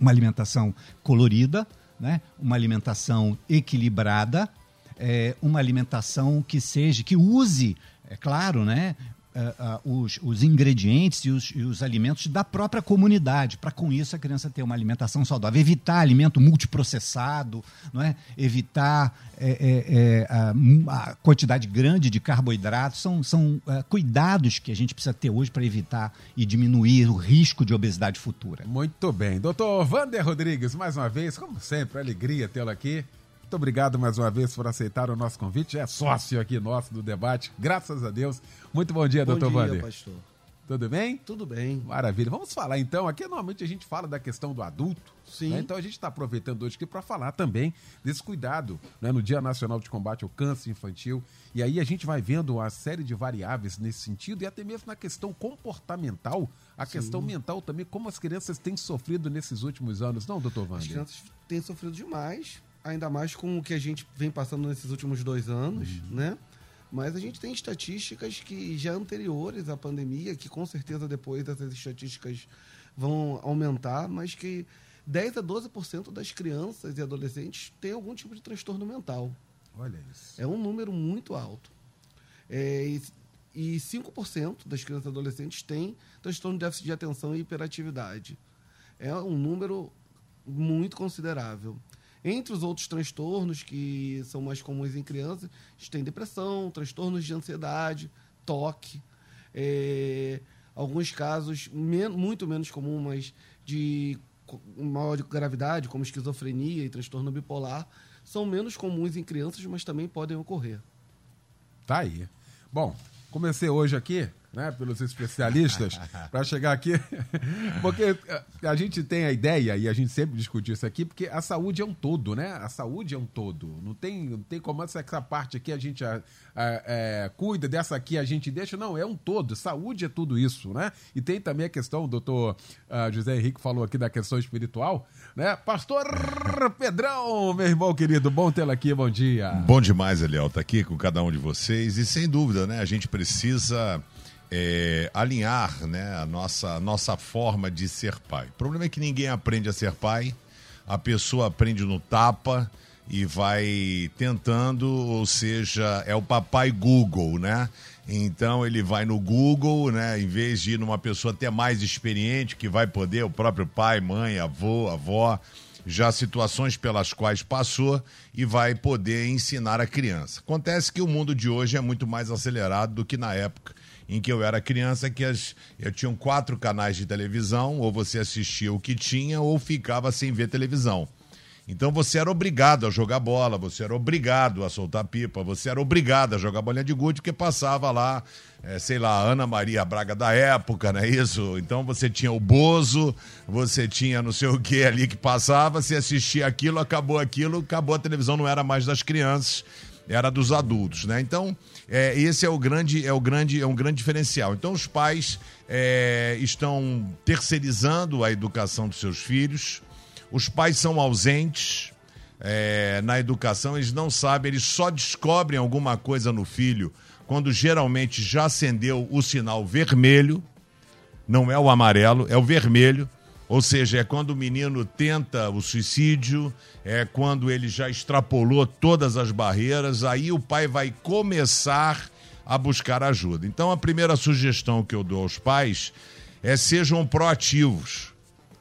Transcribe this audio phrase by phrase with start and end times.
[0.00, 1.66] Uma alimentação colorida,
[2.00, 2.20] né?
[2.38, 4.48] uma alimentação equilibrada,
[4.98, 7.76] é, uma alimentação que seja, que use,
[8.08, 8.96] é claro, né?
[9.36, 13.92] uh, uh, os, os, ingredientes e os, e os, alimentos da própria comunidade, para com
[13.92, 15.60] isso a criança ter uma alimentação saudável.
[15.60, 17.62] Evitar alimento multiprocessado,
[17.92, 18.16] não é?
[18.36, 24.72] evitar é, é, é, a, a, quantidade grande de carboidratos, são, são uh, cuidados que
[24.72, 28.64] a gente precisa ter hoje para evitar e diminuir o risco de obesidade futura.
[28.66, 29.38] Muito bem.
[29.38, 33.04] Doutor Vander Rodrigues, mais uma vez, como sempre, alegria tê-lo aqui.
[33.46, 35.78] Muito obrigado mais uma vez por aceitar o nosso convite.
[35.78, 38.42] É sócio aqui nosso do debate, graças a Deus.
[38.74, 39.82] Muito bom dia, bom doutor dia, Wander.
[39.82, 40.14] pastor.
[40.66, 41.16] Tudo bem?
[41.16, 41.80] Tudo bem.
[41.86, 42.28] Maravilha.
[42.28, 43.06] Vamos falar então.
[43.06, 45.14] Aqui normalmente a gente fala da questão do adulto.
[45.24, 45.50] Sim.
[45.50, 45.60] Né?
[45.60, 47.72] Então a gente está aproveitando hoje aqui para falar também
[48.02, 49.12] desse cuidado né?
[49.12, 51.22] no Dia Nacional de Combate ao Câncer Infantil.
[51.54, 54.88] E aí a gente vai vendo uma série de variáveis nesse sentido e até mesmo
[54.88, 56.98] na questão comportamental, a Sim.
[56.98, 60.78] questão mental também, como as crianças têm sofrido nesses últimos anos, não, doutor Wander?
[60.78, 64.90] As crianças têm sofrido demais ainda mais com o que a gente vem passando nesses
[64.90, 66.16] últimos dois anos, uhum.
[66.16, 66.38] né?
[66.90, 71.72] Mas a gente tem estatísticas que já anteriores à pandemia, que com certeza depois essas
[71.72, 72.48] estatísticas
[72.96, 74.64] vão aumentar, mas que
[75.06, 79.34] 10 a 12% das crianças e adolescentes têm algum tipo de transtorno mental.
[79.76, 80.40] Olha isso.
[80.40, 81.70] É um número muito alto.
[82.48, 83.02] É, e,
[83.54, 88.38] e 5% das crianças e adolescentes têm transtorno de déficit de atenção e hiperatividade.
[88.98, 89.92] É um número
[90.46, 91.76] muito considerável.
[92.28, 97.24] Entre os outros transtornos que são mais comuns em crianças, a gente tem depressão, transtornos
[97.24, 98.10] de ansiedade,
[98.44, 99.00] toque,
[99.54, 100.40] é,
[100.74, 104.18] alguns casos men muito menos comuns, mas de
[104.76, 107.86] maior gravidade, como esquizofrenia e transtorno bipolar,
[108.24, 110.80] são menos comuns em crianças, mas também podem ocorrer.
[111.86, 112.28] Tá aí.
[112.72, 112.96] Bom,
[113.30, 116.00] comecei hoje aqui né, pelos especialistas,
[116.32, 116.92] para chegar aqui.
[117.82, 118.18] porque
[118.62, 121.82] a gente tem a ideia, e a gente sempre discute isso aqui, porque a saúde
[121.82, 122.52] é um todo, né?
[122.52, 123.78] A saúde é um todo.
[123.82, 126.22] Não tem, não tem como essa, essa parte aqui a gente a,
[126.54, 128.78] a, é, cuida, dessa aqui a gente deixa.
[128.78, 129.54] Não, é um todo.
[129.54, 130.90] Saúde é tudo isso, né?
[131.14, 132.56] E tem também a questão, o doutor
[132.88, 135.54] uh, José Henrique falou aqui da questão espiritual, né?
[135.54, 136.06] Pastor
[136.78, 139.50] Pedrão, meu irmão querido, bom tê-lo aqui, bom dia.
[139.66, 141.98] Bom demais, Eliel, tá aqui com cada um de vocês.
[141.98, 142.80] E sem dúvida, né?
[142.80, 144.02] A gente precisa
[144.50, 148.46] é, alinhar né, a nossa, nossa forma de ser pai.
[148.46, 150.34] O problema é que ninguém aprende a ser pai,
[150.86, 152.70] a pessoa aprende no tapa
[153.08, 157.68] e vai tentando, ou seja, é o papai Google, né?
[158.08, 160.20] Então ele vai no Google, né?
[160.20, 164.00] Em vez de ir numa pessoa até mais experiente, que vai poder, o próprio pai,
[164.00, 165.40] mãe, avô, avó,
[165.84, 168.02] já situações pelas quais passou
[168.34, 170.40] e vai poder ensinar a criança.
[170.40, 173.74] Acontece que o mundo de hoje é muito mais acelerado do que na época
[174.08, 178.18] em que eu era criança, que as, eu tinha quatro canais de televisão, ou você
[178.18, 181.08] assistia o que tinha, ou ficava sem ver televisão.
[181.68, 185.80] Então você era obrigado a jogar bola, você era obrigado a soltar pipa, você era
[185.80, 188.22] obrigado a jogar bolinha de gude, porque passava lá,
[188.62, 191.58] é, sei lá, Ana Maria Braga da época, não é isso?
[191.58, 193.12] Então você tinha o Bozo,
[193.48, 197.96] você tinha não sei o que ali que passava, você assistia aquilo, acabou aquilo, acabou
[197.96, 199.64] a televisão, não era mais das crianças,
[200.08, 201.20] era dos adultos, né?
[201.20, 201.56] Então
[201.88, 204.54] é, esse é o grande, é o grande, é um grande diferencial.
[204.54, 205.38] Então os pais
[205.68, 209.82] é, estão terceirizando a educação dos seus filhos.
[210.30, 211.92] Os pais são ausentes
[212.40, 213.76] é, na educação.
[213.76, 216.92] Eles não sabem, eles só descobrem alguma coisa no filho
[217.26, 220.42] quando geralmente já acendeu o sinal vermelho.
[221.26, 223.08] Não é o amarelo, é o vermelho.
[223.48, 226.52] Ou seja, é quando o menino tenta o suicídio,
[226.84, 232.10] é quando ele já extrapolou todas as barreiras, aí o pai vai começar
[232.44, 233.46] a buscar ajuda.
[233.46, 235.92] Então, a primeira sugestão que eu dou aos pais
[236.42, 238.12] é sejam proativos.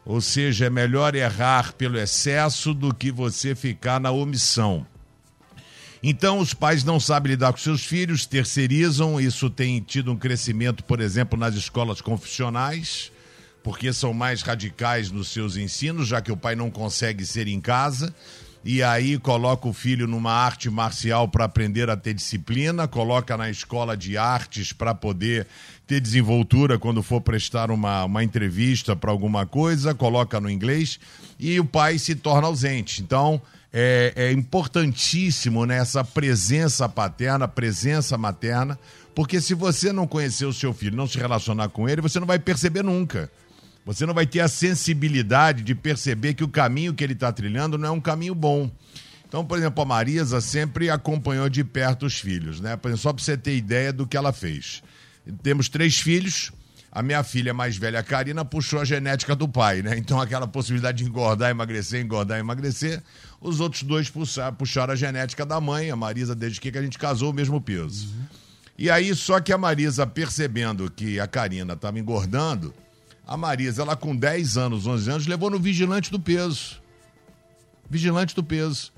[0.06, 4.86] Ou seja, é melhor errar pelo excesso do que você ficar na omissão.
[6.04, 10.84] Então, os pais não sabem lidar com seus filhos, terceirizam, isso tem tido um crescimento,
[10.84, 13.12] por exemplo, nas escolas confessionais
[13.66, 17.60] porque são mais radicais nos seus ensinos, já que o pai não consegue ser em
[17.60, 18.14] casa.
[18.64, 23.50] E aí coloca o filho numa arte marcial para aprender a ter disciplina, coloca na
[23.50, 25.48] escola de artes para poder
[25.88, 31.00] ter desenvoltura quando for prestar uma, uma entrevista para alguma coisa, coloca no inglês
[31.40, 33.02] e o pai se torna ausente.
[33.02, 33.42] Então,
[33.74, 38.78] é, é importantíssimo né, essa presença paterna, presença materna,
[39.16, 42.28] porque se você não conhecer o seu filho, não se relacionar com ele, você não
[42.28, 43.28] vai perceber nunca.
[43.86, 47.78] Você não vai ter a sensibilidade de perceber que o caminho que ele está trilhando
[47.78, 48.72] não é um caminho bom.
[49.28, 52.80] Então, por exemplo, a Marisa sempre acompanhou de perto os filhos, né?
[52.98, 54.82] Só para você ter ideia do que ela fez.
[55.44, 56.52] Temos três filhos.
[56.92, 59.98] A minha filha mais velha, a Karina, puxou a genética do pai, né?
[59.98, 63.04] Então, aquela possibilidade de engordar, emagrecer, engordar, emagrecer.
[63.42, 64.10] Os outros dois
[64.58, 68.08] puxaram a genética da mãe, a Marisa, desde que a gente casou, o mesmo peso.
[68.08, 68.26] Uhum.
[68.78, 72.74] E aí, só que a Marisa, percebendo que a Karina estava engordando,
[73.28, 76.82] a Marisa, ela com 10 anos, 11 anos, levou no vigilante do peso.
[77.90, 78.94] Vigilante do peso.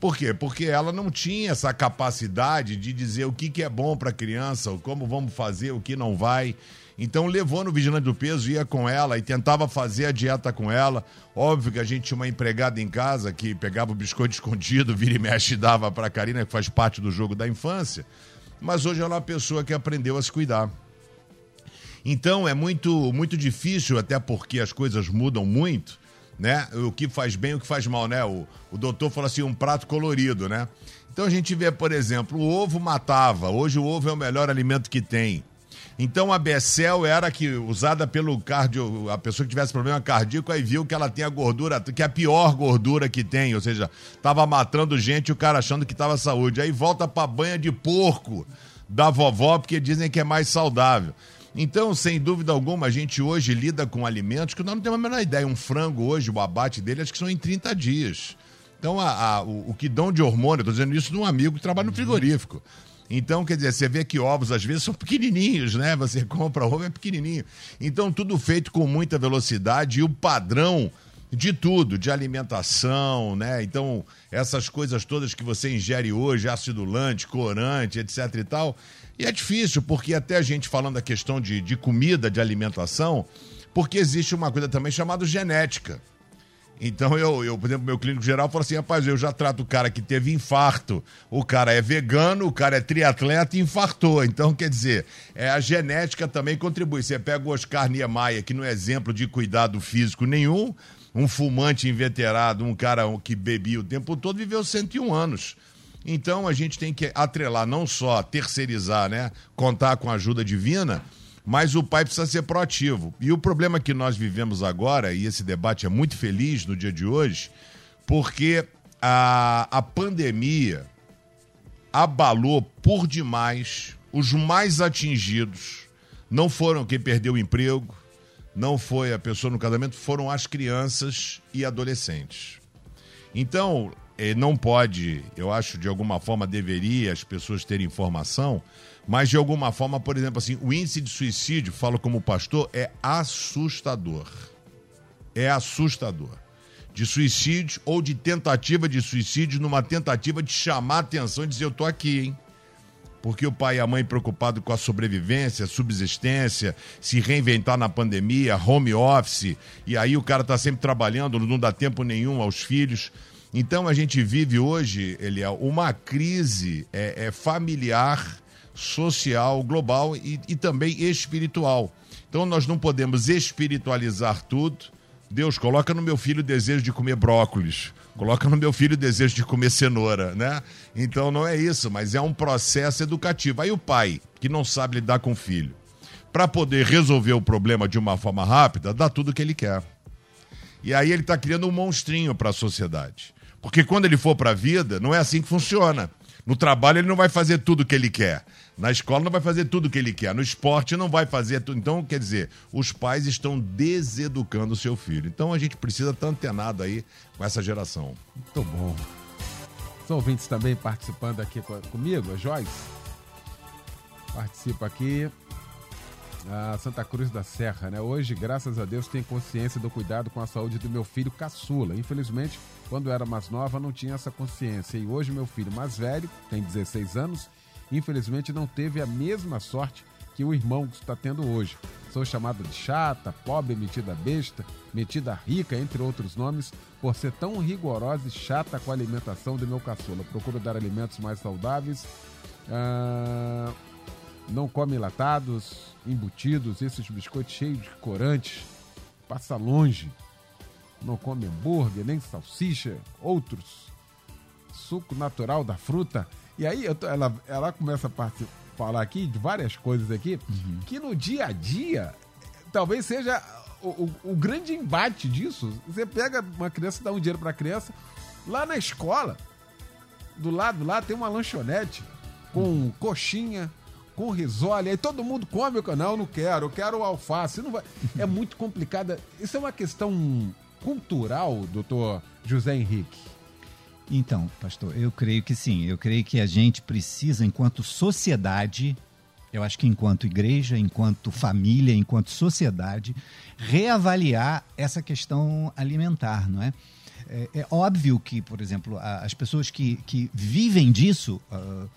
[0.00, 0.32] Por quê?
[0.32, 4.12] Porque ela não tinha essa capacidade de dizer o que, que é bom para a
[4.12, 6.56] criança, como vamos fazer, o que não vai.
[6.98, 10.72] Então levou no vigilante do peso, ia com ela e tentava fazer a dieta com
[10.72, 11.04] ela.
[11.36, 15.14] Óbvio que a gente tinha uma empregada em casa que pegava o biscoito escondido, vira
[15.14, 18.04] e mexe e dava para a Karina, que faz parte do jogo da infância.
[18.60, 20.70] Mas hoje ela é uma pessoa que aprendeu a se cuidar.
[22.04, 25.98] Então é muito, muito difícil, até porque as coisas mudam muito,
[26.38, 26.66] né?
[26.86, 28.24] O que faz bem o que faz mal, né?
[28.24, 30.66] O, o doutor falou assim, um prato colorido, né?
[31.12, 33.50] Então a gente vê, por exemplo, o ovo matava.
[33.50, 35.44] Hoje o ovo é o melhor alimento que tem.
[35.98, 40.62] Então a Bessel era que usada pelo cardio, a pessoa que tivesse problema cardíaco aí
[40.62, 43.90] viu que ela tem a gordura, que é a pior gordura que tem, ou seja,
[44.22, 46.58] tava matando gente e o cara achando que tava saúde.
[46.58, 48.46] Aí volta pra banha de porco
[48.88, 51.12] da vovó porque dizem que é mais saudável.
[51.54, 55.02] Então, sem dúvida alguma, a gente hoje lida com alimentos que nós não temos a
[55.02, 55.46] menor ideia.
[55.46, 58.36] Um frango hoje, o abate dele, acho que são em 30 dias.
[58.78, 61.56] Então, a, a, o, o, que dão de hormônio, estou dizendo isso de um amigo
[61.56, 62.62] que trabalha no frigorífico.
[63.10, 65.96] Então, quer dizer, você vê que ovos às vezes são pequenininhos, né?
[65.96, 67.44] Você compra ovo, é pequenininho.
[67.80, 70.90] Então, tudo feito com muita velocidade e o padrão
[71.30, 73.62] de tudo, de alimentação, né?
[73.62, 78.76] Então, essas coisas todas que você ingere hoje, ácido lante, corante, etc e tal,
[79.18, 83.24] e é difícil, porque até a gente falando da questão de, de comida, de alimentação,
[83.72, 86.00] porque existe uma coisa também chamada genética.
[86.80, 89.66] Então eu, eu, por exemplo, meu clínico geral fala assim, rapaz, eu já trato o
[89.66, 94.24] cara que teve infarto, o cara é vegano, o cara é triatleta e infartou.
[94.24, 97.02] Então, quer dizer, é, a genética também contribui.
[97.02, 100.74] Você pega o Oscar Niemeyer, que não é exemplo de cuidado físico nenhum,
[101.14, 105.56] um fumante inveterado, um cara que bebia o tempo todo, viveu 101 anos.
[106.04, 109.30] Então a gente tem que atrelar, não só terceirizar, né?
[109.54, 111.02] Contar com a ajuda divina,
[111.44, 113.12] mas o pai precisa ser proativo.
[113.20, 116.92] E o problema que nós vivemos agora, e esse debate é muito feliz no dia
[116.92, 117.50] de hoje,
[118.06, 118.66] porque
[119.00, 120.86] a, a pandemia
[121.92, 125.80] abalou por demais os mais atingidos.
[126.30, 127.94] Não foram quem perdeu o emprego,
[128.54, 132.60] não foi a pessoa no casamento, foram as crianças e adolescentes.
[133.34, 138.62] Então, eh, não pode, eu acho de alguma forma deveria as pessoas terem informação,
[139.06, 142.90] mas de alguma forma, por exemplo, assim, o índice de suicídio, falo como pastor, é
[143.02, 144.28] assustador.
[145.34, 146.36] É assustador.
[146.92, 151.64] De suicídio ou de tentativa de suicídio, numa tentativa de chamar a atenção e dizer:
[151.64, 152.38] Eu tô aqui, hein?
[153.22, 158.56] Porque o pai e a mãe preocupados com a sobrevivência, subsistência, se reinventar na pandemia,
[158.56, 163.12] home office, e aí o cara tá sempre trabalhando, não dá tempo nenhum aos filhos.
[163.52, 168.38] Então a gente vive hoje, Eliel, uma crise é, é familiar
[168.72, 171.92] social, global e, e também espiritual.
[172.28, 174.86] Então nós não podemos espiritualizar tudo.
[175.30, 177.92] Deus, coloca no meu filho o desejo de comer brócolis.
[178.16, 180.62] Coloca no meu filho o desejo de comer cenoura, né?
[180.94, 183.62] Então não é isso, mas é um processo educativo.
[183.62, 185.74] Aí o pai, que não sabe lidar com o filho,
[186.32, 189.82] para poder resolver o problema de uma forma rápida, dá tudo o que ele quer.
[190.82, 193.34] E aí ele está criando um monstrinho para a sociedade.
[193.60, 196.10] Porque quando ele for para a vida, não é assim que funciona.
[196.46, 198.44] No trabalho ele não vai fazer tudo o que ele quer.
[198.76, 200.34] Na escola não vai fazer tudo o que ele quer.
[200.34, 201.78] No esporte não vai fazer tudo.
[201.78, 205.28] Então, quer dizer, os pais estão deseducando o seu filho.
[205.28, 207.04] Então a gente precisa estar antenado aí
[207.36, 208.14] com essa geração.
[208.34, 208.96] Muito bom.
[210.04, 212.70] Os ouvintes também participando aqui comigo, a Joyce.
[214.34, 215.30] Participa aqui.
[216.48, 218.00] A Santa Cruz da Serra, né?
[218.00, 221.94] Hoje, graças a Deus, tenho consciência do cuidado com a saúde do meu filho caçula.
[221.94, 222.58] Infelizmente,
[222.90, 224.98] quando era mais nova, não tinha essa consciência.
[224.98, 227.48] E hoje, meu filho mais velho, tem 16 anos,
[227.90, 231.78] infelizmente não teve a mesma sorte que o irmão que está tendo hoje.
[232.12, 237.58] Sou chamada de chata, pobre, metida besta, metida rica, entre outros nomes, por ser tão
[237.58, 240.24] rigorosa e chata com a alimentação do meu caçula.
[240.24, 242.04] Procuro dar alimentos mais saudáveis.
[242.68, 243.72] Ah,
[244.48, 248.64] não come latados, embutidos, esses biscoitos cheios de corantes.
[249.28, 250.10] Passa longe.
[251.02, 253.90] Não come hambúrguer, nem salsicha, outros.
[254.72, 256.26] Suco natural da fruta.
[256.58, 258.30] E aí tô, ela, ela começa a
[258.76, 260.80] falar aqui de várias coisas aqui uhum.
[260.86, 262.14] que no dia a dia
[262.72, 263.42] talvez seja
[263.82, 265.72] o, o, o, grande embate disso.
[265.86, 267.92] Você pega uma criança, dá um dinheiro para a criança,
[268.46, 269.36] lá na escola,
[270.36, 272.02] do lado lá tem uma lanchonete
[272.52, 272.92] com uhum.
[272.98, 273.70] coxinha,
[274.16, 277.82] com risole, aí todo mundo come o canal, não quero, eu quero alface, não vai.
[278.18, 279.18] É muito complicada.
[279.38, 283.18] Isso é uma questão cultural, doutor José Henrique.
[284.10, 285.84] Então, pastor, eu creio que sim.
[285.84, 288.96] Eu creio que a gente precisa, enquanto sociedade,
[289.52, 293.14] eu acho que enquanto igreja, enquanto família, enquanto sociedade,
[293.56, 296.72] reavaliar essa questão alimentar, não é?
[297.28, 301.88] É, é óbvio que, por exemplo, as pessoas que, que vivem disso, uh,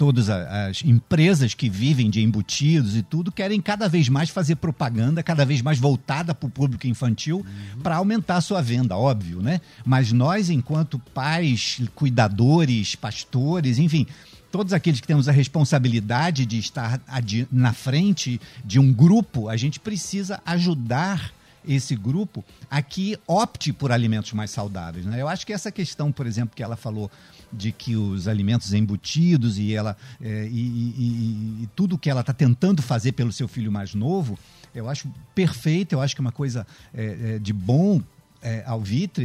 [0.00, 5.22] todas as empresas que vivem de embutidos e tudo querem cada vez mais fazer propaganda,
[5.22, 7.82] cada vez mais voltada para o público infantil, uhum.
[7.82, 9.60] para aumentar a sua venda, óbvio, né?
[9.84, 14.06] Mas nós, enquanto pais, cuidadores, pastores, enfim,
[14.50, 16.98] todos aqueles que temos a responsabilidade de estar
[17.52, 21.30] na frente de um grupo, a gente precisa ajudar
[21.68, 25.04] esse grupo a que opte por alimentos mais saudáveis.
[25.04, 25.20] Né?
[25.20, 27.10] Eu acho que essa questão, por exemplo, que ela falou
[27.52, 32.32] de que os alimentos embutidos e ela é, e, e, e, tudo que ela está
[32.32, 34.38] tentando fazer pelo seu filho mais novo,
[34.74, 38.00] eu acho perfeito, eu acho que é uma coisa é, é, de bom
[38.42, 38.64] é,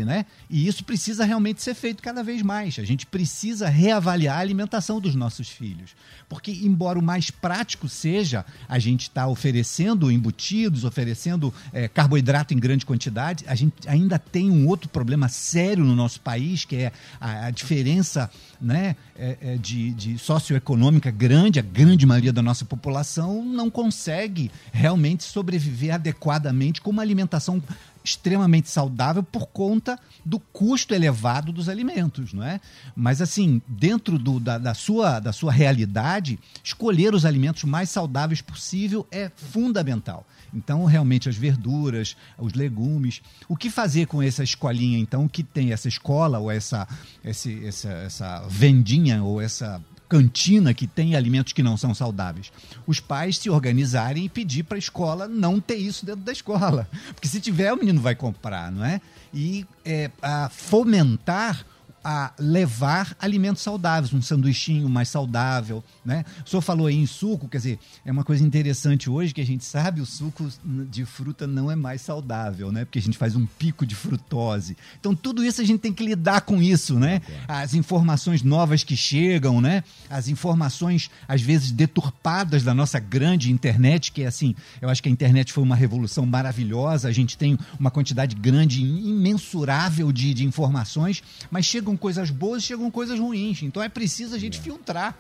[0.06, 0.25] né?
[0.49, 2.78] E isso precisa realmente ser feito cada vez mais.
[2.80, 5.95] A gente precisa reavaliar a alimentação dos nossos filhos.
[6.28, 12.54] Porque, embora o mais prático seja a gente estar tá oferecendo embutidos, oferecendo é, carboidrato
[12.54, 16.75] em grande quantidade, a gente ainda tem um outro problema sério no nosso país, que
[16.75, 21.60] é a, a diferença né, é, é de, de socioeconômica grande.
[21.60, 27.62] A grande maioria da nossa população não consegue realmente sobreviver adequadamente com uma alimentação
[28.06, 32.62] extremamente saudável por conta do custo elevado dos alimentos, não é?
[32.96, 38.41] Mas assim, dentro do, da, da, sua, da sua realidade, escolher os alimentos mais saudáveis
[38.41, 40.26] possível é fundamental.
[40.54, 43.22] Então, realmente, as verduras, os legumes.
[43.50, 46.88] O que fazer com essa escolinha, então, que tem essa escola ou essa,
[47.24, 52.52] esse, essa, essa vendinha ou essa cantina que tem alimentos que não são saudáveis.
[52.86, 56.88] Os pais se organizarem e pedir para a escola não ter isso dentro da escola.
[57.13, 59.02] Porque se tiver, o menino vai comprar, não é?
[59.34, 61.65] E é, a fomentar
[62.08, 66.24] a levar alimentos saudáveis, um sanduichinho mais saudável, né?
[66.46, 69.46] O senhor falou aí em suco, quer dizer, é uma coisa interessante hoje que a
[69.46, 72.86] gente sabe o suco de fruta não é mais saudável, né?
[72.86, 74.78] Porque a gente faz um pico de frutose.
[75.00, 77.24] Então tudo isso a gente tem que lidar com isso, né?
[77.48, 79.84] As informações novas que chegam, né?
[80.08, 85.10] As informações às vezes deturpadas da nossa grande internet, que é assim, eu acho que
[85.10, 90.46] a internet foi uma revolução maravilhosa, a gente tem uma quantidade grande, imensurável de, de
[90.46, 93.64] informações, mas chegam chegam coisas boas chegam coisas ruins.
[93.64, 94.62] Então é preciso a gente é.
[94.62, 95.18] filtrar.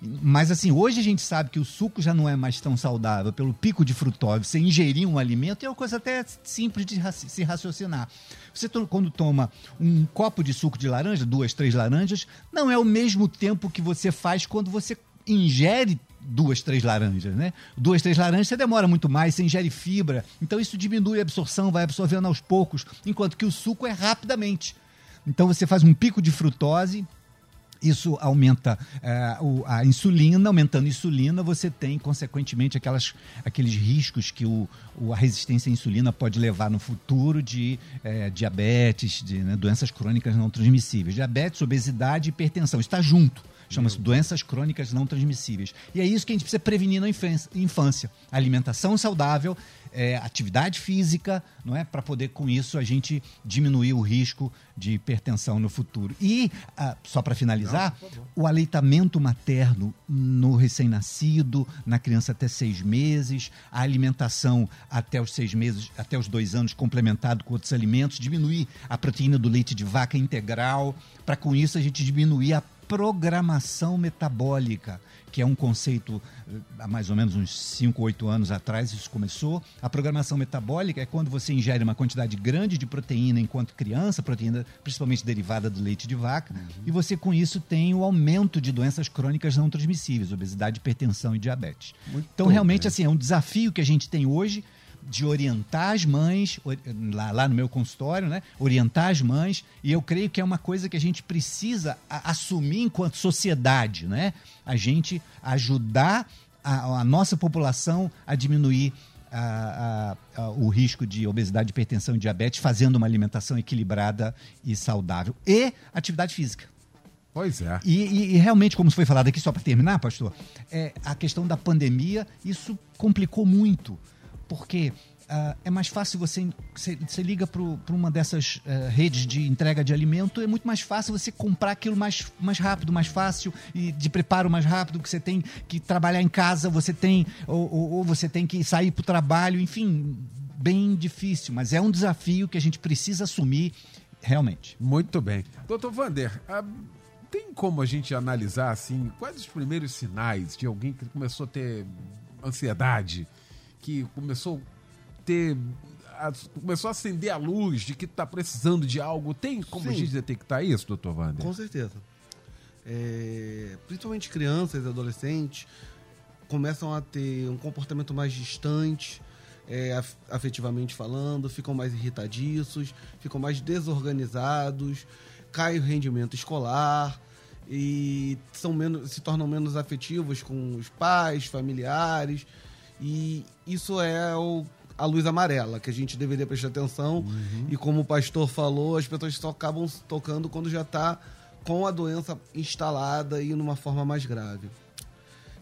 [0.00, 3.30] Mas assim, hoje a gente sabe que o suco já não é mais tão saudável
[3.30, 4.44] pelo pico de frutose.
[4.44, 8.08] Você ingerir um alimento é uma coisa até simples de se raciocinar.
[8.54, 12.84] Você quando toma um copo de suco de laranja, duas, três laranjas, não é o
[12.84, 17.52] mesmo tempo que você faz quando você ingere duas, três laranjas, né?
[17.76, 21.70] Duas, três laranjas você demora muito mais, você ingere fibra, então isso diminui a absorção,
[21.70, 24.74] vai absorvendo aos poucos, enquanto que o suco é rapidamente.
[25.26, 27.06] Então você faz um pico de frutose,
[27.82, 33.12] isso aumenta é, o, a insulina, aumentando a insulina, você tem, consequentemente, aquelas,
[33.44, 38.30] aqueles riscos que o, o, a resistência à insulina pode levar no futuro de é,
[38.30, 41.14] diabetes, de né, doenças crônicas não transmissíveis.
[41.14, 42.78] Diabetes, obesidade e hipertensão.
[42.78, 43.42] Está junto.
[43.68, 45.74] Chama-se doenças crônicas não transmissíveis.
[45.94, 48.10] E é isso que a gente precisa prevenir na infância.
[48.30, 49.56] Alimentação saudável
[49.92, 51.84] é, atividade física, não é?
[51.84, 56.16] Para poder com isso a gente diminuir o risco de hipertensão no futuro.
[56.20, 62.80] E ah, só para finalizar, não, o aleitamento materno no recém-nascido, na criança até seis
[62.80, 68.18] meses, a alimentação até os seis meses, até os dois anos, complementado com outros alimentos,
[68.18, 70.94] diminuir a proteína do leite de vaca integral,
[71.26, 75.00] para com isso a gente diminuir a programação metabólica
[75.32, 79.08] que é um conceito eh, há mais ou menos uns 5, 8 anos atrás, isso
[79.10, 79.62] começou.
[79.80, 84.66] A programação metabólica é quando você ingere uma quantidade grande de proteína enquanto criança, proteína
[84.84, 86.60] principalmente derivada do leite de vaca, uhum.
[86.86, 91.38] e você com isso tem o aumento de doenças crônicas não transmissíveis, obesidade, hipertensão e
[91.38, 91.94] diabetes.
[92.08, 94.62] Muito então, realmente, assim, é um desafio que a gente tem hoje
[95.08, 96.60] de orientar as mães,
[97.12, 98.42] lá, lá no meu consultório, né?
[98.58, 102.82] Orientar as mães, e eu creio que é uma coisa que a gente precisa assumir
[102.82, 104.32] enquanto sociedade, né?
[104.64, 106.26] A gente ajudar
[106.62, 108.92] a, a nossa população a diminuir
[109.32, 114.34] a, a, o risco de obesidade, hipertensão e diabetes, fazendo uma alimentação equilibrada
[114.64, 115.34] e saudável.
[115.46, 116.66] E atividade física.
[117.34, 117.80] Pois é.
[117.82, 120.34] E, e, e, realmente, como foi falado aqui, só para terminar, pastor,
[120.70, 123.98] é, a questão da pandemia, isso complicou muito
[124.56, 126.46] porque uh, é mais fácil você.
[126.74, 127.62] Você liga para
[127.94, 131.96] uma dessas uh, redes de entrega de alimento, é muito mais fácil você comprar aquilo
[131.96, 136.20] mais, mais rápido, mais fácil e de preparo mais rápido, que você tem que trabalhar
[136.20, 137.26] em casa, você tem.
[137.46, 140.18] Ou, ou, ou você tem que sair para o trabalho, enfim,
[140.58, 143.72] bem difícil, mas é um desafio que a gente precisa assumir
[144.20, 144.76] realmente.
[144.78, 145.44] Muito bem.
[145.66, 146.68] Doutor Vander, uh,
[147.30, 151.46] tem como a gente analisar assim quais os primeiros sinais de alguém que começou a
[151.46, 151.86] ter
[152.44, 153.26] ansiedade?
[153.82, 155.56] Que começou a ter.
[156.18, 159.34] A, começou a acender a luz de que está precisando de algo.
[159.34, 159.90] Tem como Sim.
[159.90, 161.44] a gente detectar isso, doutor Wander?
[161.44, 162.00] Com certeza.
[162.86, 165.66] É, principalmente crianças e adolescentes
[166.48, 169.22] começam a ter um comportamento mais distante,
[169.68, 175.06] é, afetivamente falando, ficam mais irritadiços, ficam mais desorganizados,
[175.50, 177.20] cai o rendimento escolar
[177.68, 182.46] e são menos, se tornam menos afetivos com os pais, familiares.
[183.02, 184.64] E isso é o,
[184.96, 187.18] a luz amarela, que a gente deveria prestar atenção.
[187.18, 187.66] Uhum.
[187.68, 191.18] E como o pastor falou, as pessoas só acabam tocando quando já está
[191.64, 194.70] com a doença instalada e numa forma mais grave.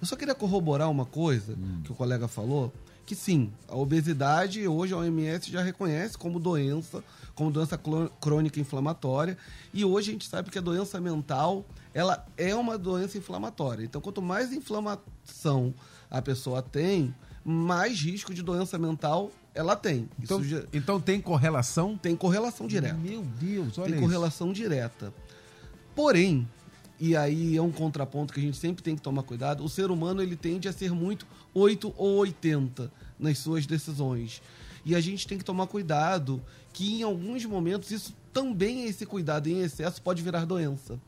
[0.00, 1.80] Eu só queria corroborar uma coisa uhum.
[1.82, 2.72] que o colega falou,
[3.06, 7.02] que sim, a obesidade hoje a OMS já reconhece como doença,
[7.34, 7.78] como doença
[8.20, 9.36] crônica inflamatória,
[9.72, 13.84] e hoje a gente sabe que a doença mental, ela é uma doença inflamatória.
[13.84, 15.74] Então, quanto mais inflamação
[16.10, 20.08] a pessoa tem, mais risco de doença mental ela tem.
[20.18, 20.62] Então, já...
[20.72, 21.96] então tem correlação?
[21.96, 22.94] Tem correlação direta.
[22.94, 24.02] Meu Deus, olha Tem isso.
[24.02, 25.12] correlação direta.
[25.94, 26.48] Porém,
[26.98, 29.90] e aí é um contraponto que a gente sempre tem que tomar cuidado, o ser
[29.90, 34.40] humano ele tende a ser muito 8 ou 80 nas suas decisões.
[34.84, 39.48] E a gente tem que tomar cuidado que em alguns momentos isso também esse cuidado
[39.48, 40.98] em excesso pode virar doença.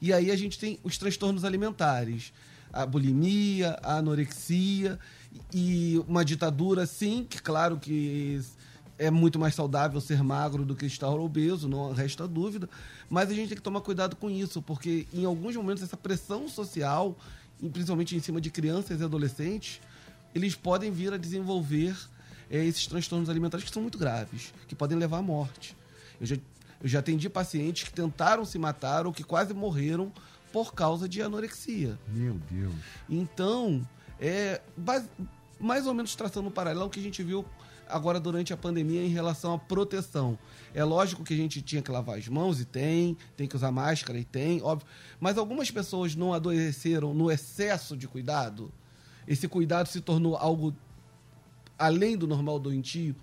[0.00, 2.32] E aí a gente tem os transtornos alimentares,
[2.72, 4.98] a bulimia, a anorexia
[5.52, 8.40] e uma ditadura, sim, que claro que
[8.98, 12.68] é muito mais saudável ser magro do que estar obeso, não resta dúvida,
[13.10, 16.48] mas a gente tem que tomar cuidado com isso, porque em alguns momentos essa pressão
[16.48, 17.16] social,
[17.72, 19.80] principalmente em cima de crianças e adolescentes,
[20.34, 21.96] eles podem vir a desenvolver
[22.50, 25.76] é, esses transtornos alimentares que são muito graves, que podem levar à morte.
[26.20, 30.12] Eu já, eu já atendi pacientes que tentaram se matar ou que quase morreram
[30.52, 31.98] por causa de anorexia.
[32.08, 32.74] Meu Deus.
[33.08, 33.86] Então,
[34.20, 34.60] é
[35.58, 37.44] mais ou menos traçando um paralelo que a gente viu
[37.88, 40.38] agora durante a pandemia em relação à proteção.
[40.74, 43.70] É lógico que a gente tinha que lavar as mãos e tem, tem que usar
[43.70, 44.88] máscara e tem, óbvio.
[45.20, 48.72] Mas algumas pessoas não adoeceram no excesso de cuidado.
[49.26, 50.74] Esse cuidado se tornou algo
[51.78, 53.14] além do normal doentio.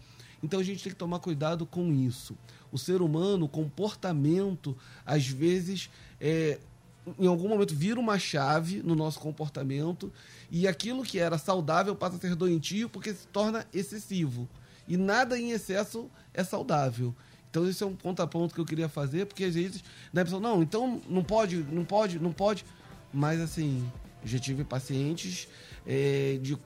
[0.41, 2.37] Então a gente tem que tomar cuidado com isso.
[2.71, 4.75] O ser humano, o comportamento,
[5.05, 6.59] às vezes, é,
[7.19, 10.11] em algum momento vira uma chave no nosso comportamento
[10.49, 14.47] e aquilo que era saudável passa a ser doentio porque se torna excessivo.
[14.87, 17.13] E nada em excesso é saudável.
[17.49, 20.41] Então esse é um ponto que eu queria fazer, porque às vezes né, a pessoa,
[20.41, 22.65] não, então não pode, não pode, não pode.
[23.13, 23.87] Mas assim,
[24.25, 25.47] já tive pacientes
[25.85, 26.57] é, de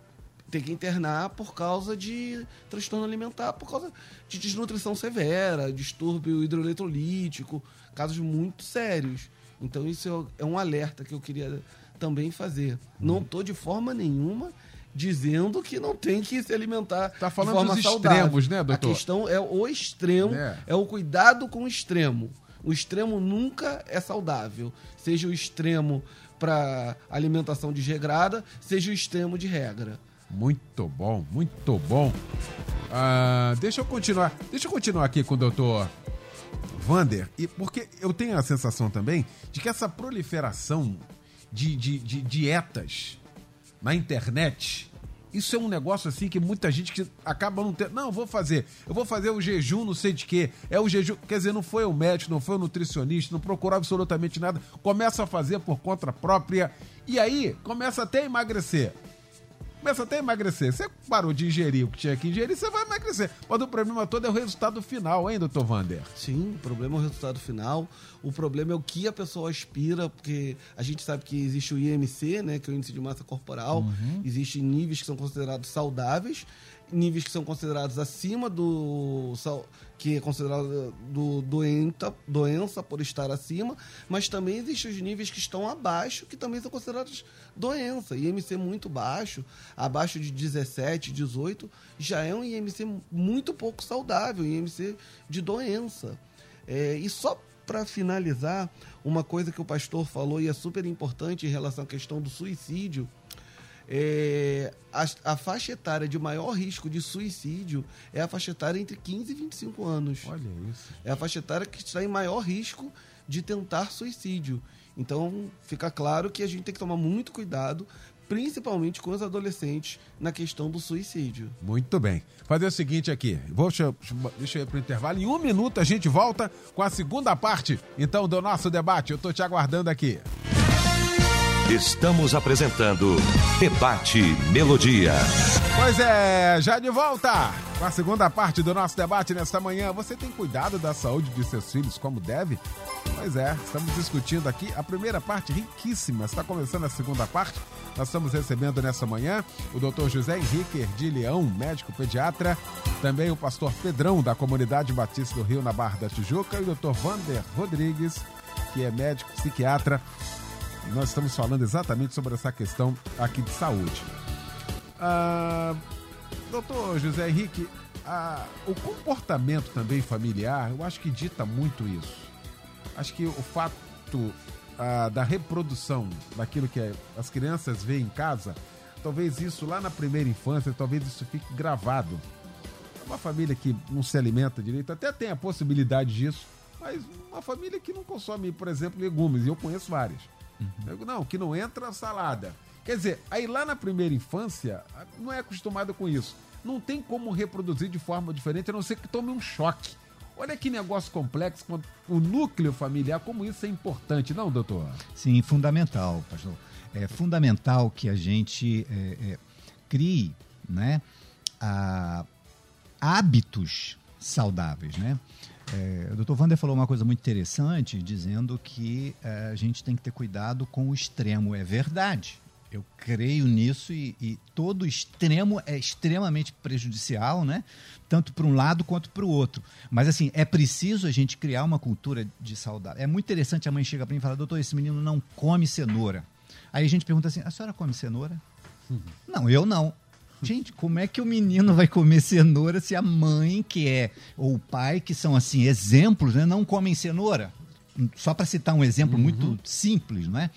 [0.49, 3.91] ter que internar por causa de transtorno alimentar, por causa
[4.29, 7.61] de desnutrição severa, distúrbio hidroeletrolítico,
[7.93, 9.29] casos muito sérios.
[9.61, 11.61] Então isso é um alerta que eu queria
[11.99, 12.77] também fazer.
[12.99, 14.51] Não estou de forma nenhuma
[14.93, 18.17] dizendo que não tem que se alimentar tá falando de forma dos saudável.
[18.17, 18.89] extremos, né, doutor?
[18.89, 20.57] A questão é o extremo, é.
[20.65, 22.31] é o cuidado com o extremo.
[22.63, 24.73] O extremo nunca é saudável.
[24.97, 26.03] Seja o extremo
[26.39, 29.99] para alimentação desregrada, seja o extremo de regra.
[30.29, 32.11] Muito bom, muito bom.
[32.91, 34.33] Ah, deixa eu continuar.
[34.49, 35.87] Deixa eu continuar aqui com o doutor
[36.87, 40.95] Vander, e porque eu tenho a sensação também de que essa proliferação
[41.51, 43.19] de, de, de dietas
[43.81, 44.89] na internet
[45.33, 47.93] isso é um negócio assim que muita gente que acaba não tendo.
[47.93, 48.65] Não, vou fazer.
[48.87, 50.49] Eu vou fazer o jejum, não sei de quê.
[50.69, 51.15] É o jejum.
[51.27, 54.59] Quer dizer, não foi o médico, não foi o nutricionista, não procurou absolutamente nada.
[54.81, 56.71] Começa a fazer por conta própria.
[57.05, 58.93] E aí, começa até a emagrecer
[59.79, 60.73] começa até a emagrecer.
[60.73, 63.29] Você parou de ingerir o que tinha que ingerir, você vai emagrecer.
[63.49, 66.01] Mas o problema todo é o resultado final, hein, doutor Vander?
[66.15, 67.87] Sim, o problema é o resultado final.
[68.21, 71.79] O problema é o que a pessoa aspira, porque a gente sabe que existe o
[71.79, 74.21] IMC, né, que é o índice de massa corporal, uhum.
[74.25, 76.45] existem níveis que são considerados saudáveis
[76.91, 79.33] níveis que são considerados acima do
[79.97, 83.75] que é considerado do doenta, doença por estar acima,
[84.07, 88.15] mas também existem os níveis que estão abaixo, que também são considerados doença.
[88.15, 89.43] IMC muito baixo,
[89.75, 94.95] abaixo de 17, 18, já é um IMC muito pouco saudável, IMC
[95.29, 96.17] de doença.
[96.67, 98.69] É, e só para finalizar,
[99.03, 102.29] uma coisa que o pastor falou e é super importante em relação à questão do
[102.29, 103.07] suicídio,
[103.87, 108.97] é, a, a, faixa etária de maior risco de suicídio é a faixa etária entre
[108.97, 110.19] 15 e 25 anos.
[110.27, 110.93] Olha isso.
[111.05, 112.91] É a faixa etária que está em maior risco
[113.27, 114.61] de tentar suicídio.
[114.97, 117.87] Então, fica claro que a gente tem que tomar muito cuidado,
[118.27, 121.49] principalmente com os adolescentes, na questão do suicídio.
[121.61, 122.23] Muito bem.
[122.45, 123.95] Fazer o seguinte aqui, vou, deixa,
[124.37, 125.19] deixa eu ir para o intervalo.
[125.19, 129.11] Em um minuto a gente volta com a segunda parte, então, do nosso debate.
[129.11, 130.19] Eu estou te aguardando aqui.
[131.69, 133.17] Estamos apresentando
[133.59, 134.21] Debate
[134.53, 135.11] Melodia.
[135.75, 139.91] Pois é, já de volta com a segunda parte do nosso debate nesta manhã.
[139.91, 142.57] Você tem cuidado da saúde de seus filhos como deve?
[143.17, 146.23] Pois é, estamos discutindo aqui a primeira parte riquíssima.
[146.23, 147.59] Está começando a segunda parte.
[147.97, 150.07] Nós estamos recebendo nessa manhã o Dr.
[150.07, 152.57] José Henrique de Leão, médico pediatra,
[153.01, 156.73] também o pastor Pedrão da Comunidade Batista do Rio na Barra da Tijuca e o
[156.73, 156.93] Dr.
[156.93, 158.21] Vander Rodrigues,
[158.73, 160.01] que é médico psiquiatra
[160.93, 164.03] nós estamos falando exatamente sobre essa questão aqui de saúde.
[164.99, 165.75] Ah,
[166.51, 167.67] doutor José Henrique,
[168.05, 172.15] ah, o comportamento também familiar, eu acho que dita muito isso.
[172.95, 174.33] Acho que o fato
[174.77, 176.79] ah, da reprodução daquilo que
[177.17, 178.55] as crianças veem em casa,
[179.03, 182.19] talvez isso lá na primeira infância, talvez isso fique gravado.
[183.05, 186.45] Uma família que não se alimenta direito, até tem a possibilidade disso,
[186.79, 191.05] mas uma família que não consome, por exemplo, legumes, e eu conheço várias Uhum.
[191.05, 192.53] Não, que não entra salada.
[192.83, 194.83] Quer dizer, aí lá na primeira infância,
[195.19, 196.35] não é acostumado com isso.
[196.63, 199.95] Não tem como reproduzir de forma diferente, a não ser que tome um choque.
[200.37, 201.65] Olha que negócio complexo,
[202.07, 204.87] o núcleo familiar, como isso é importante, não, doutor?
[205.15, 206.53] Sim, fundamental, pastor.
[206.93, 209.39] É fundamental que a gente é, é,
[209.89, 210.33] crie
[210.69, 211.01] né,
[211.59, 212.23] a,
[213.01, 215.19] hábitos saudáveis, né?
[215.73, 219.95] É, o doutor Wander falou uma coisa muito interessante, dizendo que é, a gente tem
[219.95, 221.53] que ter cuidado com o extremo.
[221.53, 222.39] É verdade.
[222.71, 227.63] Eu creio nisso e, e todo extremo é extremamente prejudicial, né?
[228.09, 229.63] Tanto para um lado quanto para o outro.
[229.89, 233.01] Mas assim, é preciso a gente criar uma cultura de saudável.
[233.01, 235.65] É muito interessante a mãe chega para mim e fala: "Doutor, esse menino não come
[235.65, 236.25] cenoura".
[236.71, 238.39] Aí a gente pergunta assim: "A senhora come cenoura?"
[238.89, 239.01] Uhum.
[239.27, 239.93] Não, eu não.
[240.41, 244.55] Gente, como é que o menino vai comer cenoura se a mãe, que é, ou
[244.55, 247.51] o pai, que são assim exemplos, né, não comem cenoura?
[248.15, 249.23] Só para citar um exemplo uhum.
[249.23, 250.51] muito simples, não é?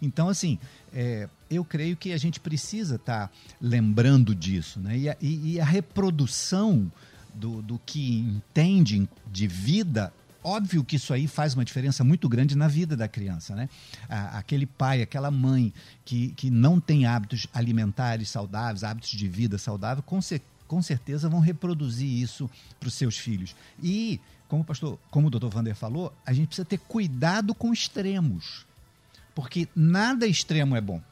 [0.00, 0.58] Então, assim,
[0.92, 4.78] é, eu creio que a gente precisa estar tá lembrando disso.
[4.78, 4.98] Né?
[4.98, 6.90] E, a, e, a reprodução
[7.34, 10.12] do, do que entende de vida
[10.44, 13.68] óbvio que isso aí faz uma diferença muito grande na vida da criança, né?
[14.08, 15.72] Aquele pai, aquela mãe
[16.04, 21.28] que, que não tem hábitos alimentares saudáveis, hábitos de vida saudável, com, ce, com certeza
[21.28, 23.56] vão reproduzir isso para os seus filhos.
[23.82, 27.72] E, como o pastor, como o doutor Vander falou, a gente precisa ter cuidado com
[27.72, 28.66] extremos.
[29.34, 31.02] Porque nada extremo é bom.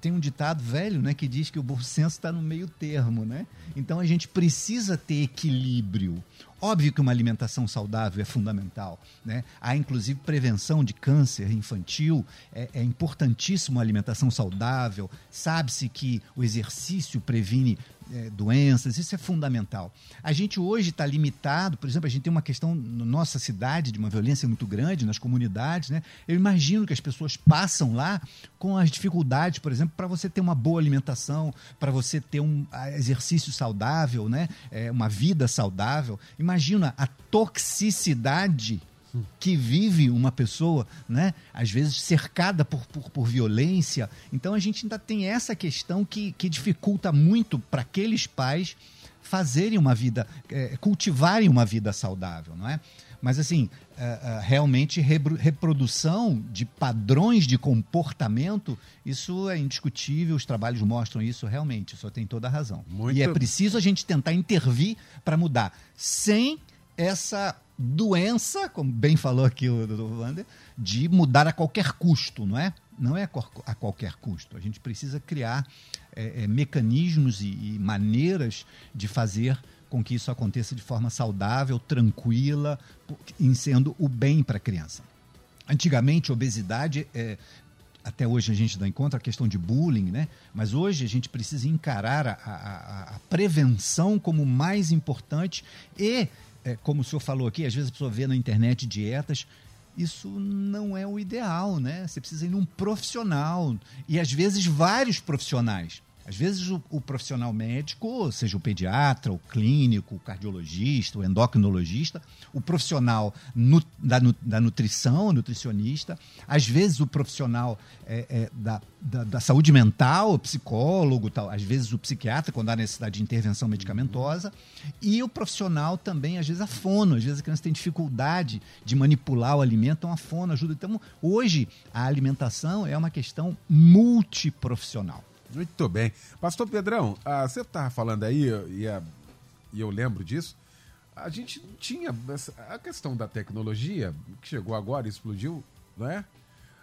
[0.00, 3.24] Tem um ditado velho, né, que diz que o bom senso está no meio termo,
[3.24, 3.46] né?
[3.74, 6.22] Então a gente precisa ter equilíbrio.
[6.66, 9.00] Óbvio que uma alimentação saudável é fundamental.
[9.24, 9.44] Né?
[9.60, 12.26] Há, inclusive, prevenção de câncer infantil.
[12.52, 15.08] É, é importantíssimo a alimentação saudável.
[15.30, 17.78] Sabe-se que o exercício previne
[18.12, 19.92] é, doenças, isso é fundamental.
[20.22, 23.92] A gente hoje está limitado, por exemplo, a gente tem uma questão na nossa cidade
[23.92, 26.02] de uma violência muito grande nas comunidades, né?
[26.26, 28.20] Eu imagino que as pessoas passam lá
[28.58, 32.66] com as dificuldades, por exemplo, para você ter uma boa alimentação, para você ter um
[32.94, 34.48] exercício saudável, né?
[34.70, 36.18] É, uma vida saudável.
[36.38, 38.80] Imagina a toxicidade
[39.38, 41.34] que vive uma pessoa, né?
[41.52, 44.10] às vezes cercada por, por, por violência.
[44.32, 48.76] Então a gente ainda tem essa questão que, que dificulta muito para aqueles pais
[49.22, 52.80] fazerem uma vida, é, cultivarem uma vida saudável, não é?
[53.20, 60.80] Mas assim, é, é, realmente reprodução de padrões de comportamento, isso é indiscutível, os trabalhos
[60.82, 62.84] mostram isso realmente, o senhor tem toda a razão.
[62.88, 63.16] Muito...
[63.16, 66.60] E é preciso a gente tentar intervir para mudar, sem
[66.96, 70.00] essa doença, como bem falou aqui o Dr.
[70.02, 72.72] Wander, de mudar a qualquer custo, não é?
[72.98, 73.28] Não é
[73.66, 74.56] a qualquer custo.
[74.56, 75.66] A gente precisa criar
[76.14, 79.58] é, é, mecanismos e, e maneiras de fazer
[79.90, 82.78] com que isso aconteça de forma saudável, tranquila,
[83.38, 85.02] em sendo o bem para a criança.
[85.68, 87.36] Antigamente, obesidade é,
[88.06, 90.28] até hoje a gente dá em conta a questão de bullying, né?
[90.54, 95.64] Mas hoje a gente precisa encarar a, a, a prevenção como mais importante
[95.98, 96.28] e
[96.66, 99.46] é, como o senhor falou aqui, às vezes a pessoa vê na internet dietas,
[99.96, 102.06] isso não é o ideal, né?
[102.06, 103.76] Você precisa ir num profissional
[104.08, 106.02] e às vezes vários profissionais.
[106.26, 112.20] Às vezes o, o, profissional médico, seja o pediatra, o clínico, o cardiologista, o endocrinologista,
[112.52, 119.22] o profissional nu, da, da, nutrição, nutricionista, às vezes o profissional é, é, da, da,
[119.22, 124.52] da, saúde mental, psicólogo, tal, às vezes o psiquiatra, quando há necessidade de intervenção medicamentosa,
[125.00, 128.96] e o profissional também, às vezes a fono, às vezes a criança tem dificuldade de
[128.96, 130.72] manipular o alimento, então a fono ajuda.
[130.72, 135.22] Então, hoje, a alimentação é uma questão multiprofissional.
[135.54, 136.12] Muito bem.
[136.40, 139.02] Pastor Pedrão, ah, você estava falando aí, e, a,
[139.72, 140.56] e eu lembro disso,
[141.14, 142.14] a gente tinha.
[142.68, 145.64] A questão da tecnologia, que chegou agora e explodiu,
[145.96, 146.24] não é?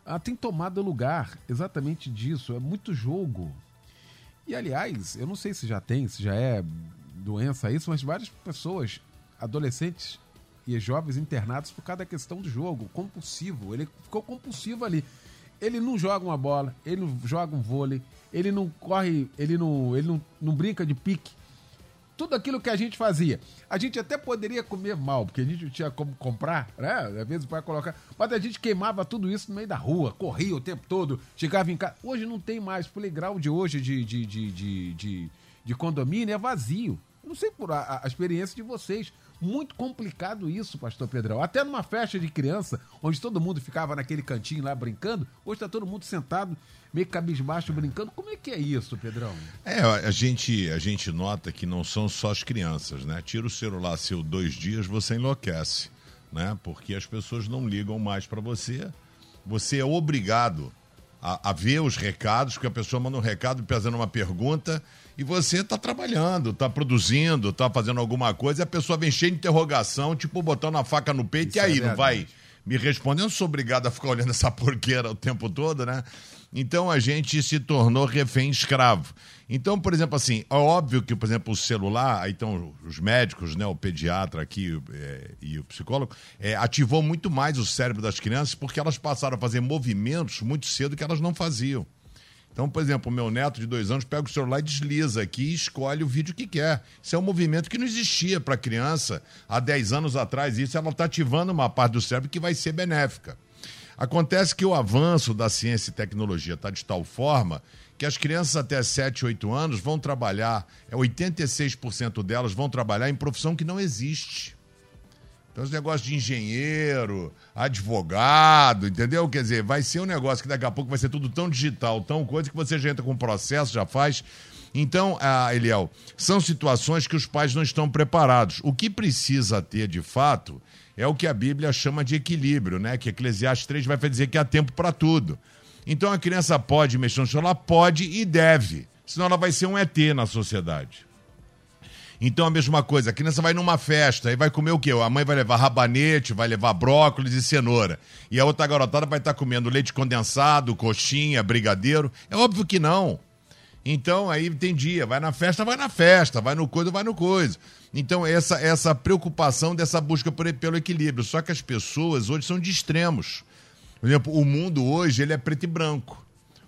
[0.05, 2.53] Ah, tem tomado lugar exatamente disso.
[2.53, 3.53] É muito jogo.
[4.47, 6.63] E, aliás, eu não sei se já tem, se já é
[7.15, 8.99] doença isso, mas várias pessoas,
[9.39, 10.19] adolescentes
[10.67, 13.73] e jovens internados por causa da questão do jogo, compulsivo.
[13.73, 15.03] Ele ficou compulsivo ali.
[15.63, 18.01] Ele não joga uma bola, ele não joga um vôlei,
[18.33, 21.31] ele não corre, ele não, ele não, não brinca de pique.
[22.17, 23.39] Tudo aquilo que a gente fazia.
[23.69, 26.91] A gente até poderia comer mal, porque a gente não tinha como comprar, né?
[27.21, 27.95] Às vezes para colocar.
[28.17, 31.71] Mas a gente queimava tudo isso no meio da rua, corria o tempo todo, chegava
[31.71, 31.95] em casa.
[32.03, 32.85] Hoje não tem mais.
[32.85, 35.31] O playground de hoje de, de, de, de, de,
[35.65, 36.99] de condomínio é vazio.
[37.23, 39.13] Não sei por a, a experiência de vocês.
[39.39, 41.41] Muito complicado isso, pastor Pedrão.
[41.41, 45.67] Até numa festa de criança, onde todo mundo ficava naquele cantinho lá brincando, hoje está
[45.67, 46.55] todo mundo sentado,
[46.93, 48.11] meio cabisbaixo brincando.
[48.11, 49.33] Como é que é isso, Pedrão?
[49.65, 53.21] É, a gente, a gente nota que não são só as crianças, né?
[53.21, 55.89] Tira o celular seu dois dias, você enlouquece,
[56.31, 56.57] né?
[56.63, 58.89] Porque as pessoas não ligam mais para você.
[59.45, 60.71] Você é obrigado
[61.21, 64.81] a, a ver os recados, porque a pessoa manda um recado fazendo uma pergunta
[65.17, 69.31] e você está trabalhando, está produzindo, está fazendo alguma coisa, e a pessoa vem cheia
[69.31, 72.27] de interrogação, tipo botando a faca no peito, Isso e aí, é não vai
[72.65, 73.21] me respondem.
[73.21, 76.03] Eu não sou obrigado a ficar olhando essa porqueira o tempo todo, né?
[76.55, 79.13] Então a gente se tornou refém escravo.
[79.49, 83.55] Então, por exemplo, assim, é óbvio que, por exemplo, o celular, aí então os médicos,
[83.55, 88.19] né, o pediatra aqui é, e o psicólogo, é, ativou muito mais o cérebro das
[88.19, 91.85] crianças porque elas passaram a fazer movimentos muito cedo que elas não faziam.
[92.53, 95.41] Então, por exemplo, o meu neto de dois anos pega o celular e desliza aqui
[95.41, 96.83] e escolhe o vídeo que quer.
[97.01, 100.59] Isso é um movimento que não existia para criança há 10 anos atrás.
[100.59, 103.35] Isso ela está ativando uma parte do cérebro que vai ser benéfica.
[103.97, 107.61] Acontece que o avanço da ciência e tecnologia está de tal forma
[107.97, 113.15] que as crianças até 7, 8 anos vão trabalhar, é 86% delas vão trabalhar em
[113.15, 114.55] profissão que não existe.
[115.53, 119.29] Então, os negócios de engenheiro, advogado, entendeu?
[119.29, 122.01] Quer dizer, vai ser um negócio que daqui a pouco vai ser tudo tão digital,
[122.01, 124.23] tão coisa que você já entra com o processo, já faz.
[124.73, 128.61] Então, ah, Eliel, são situações que os pais não estão preparados.
[128.63, 130.59] O que precisa ter, de fato,
[130.97, 132.97] é o que a Bíblia chama de equilíbrio, né?
[132.97, 135.37] Que Eclesiastes 3 vai dizer que há tempo para tudo.
[135.85, 137.53] Então a criança pode mexer no celular?
[137.53, 138.87] Pode e deve.
[139.05, 141.05] Senão ela vai ser um ET na sociedade.
[142.19, 144.91] Então a mesma coisa, a criança vai numa festa e vai comer o quê?
[144.91, 147.99] A mãe vai levar rabanete, vai levar brócolis e cenoura.
[148.31, 152.11] E a outra garotada vai estar comendo leite condensado, coxinha, brigadeiro.
[152.29, 153.19] É óbvio que não.
[153.85, 157.13] Então aí tem dia, vai na festa, vai na festa, vai no coisa, vai no
[157.13, 157.57] coisa.
[157.93, 161.23] Então essa essa preocupação dessa busca por, pelo equilíbrio.
[161.23, 163.43] Só que as pessoas hoje são de extremos.
[163.99, 166.25] Por exemplo, o mundo hoje ele é preto e branco.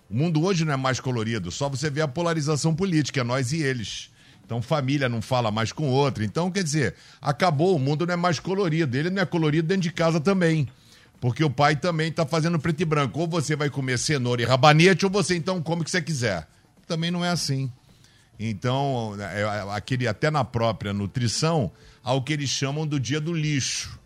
[0.08, 3.52] O mundo hoje não é mais colorido, só você vê a polarização política, é nós
[3.52, 4.08] e eles.
[4.46, 6.24] Então, família não fala mais com outra.
[6.24, 8.96] Então, quer dizer, acabou, o mundo não é mais colorido.
[8.96, 10.68] Ele não é colorido dentro de casa também.
[11.20, 13.18] Porque o pai também está fazendo preto e branco.
[13.18, 16.46] Ou você vai comer cenoura e rabanete, ou você então come o que você quiser.
[16.86, 17.70] Também não é assim.
[18.38, 21.72] Então, é, é, aquele, até na própria nutrição,
[22.04, 23.98] há o que eles chamam do dia do lixo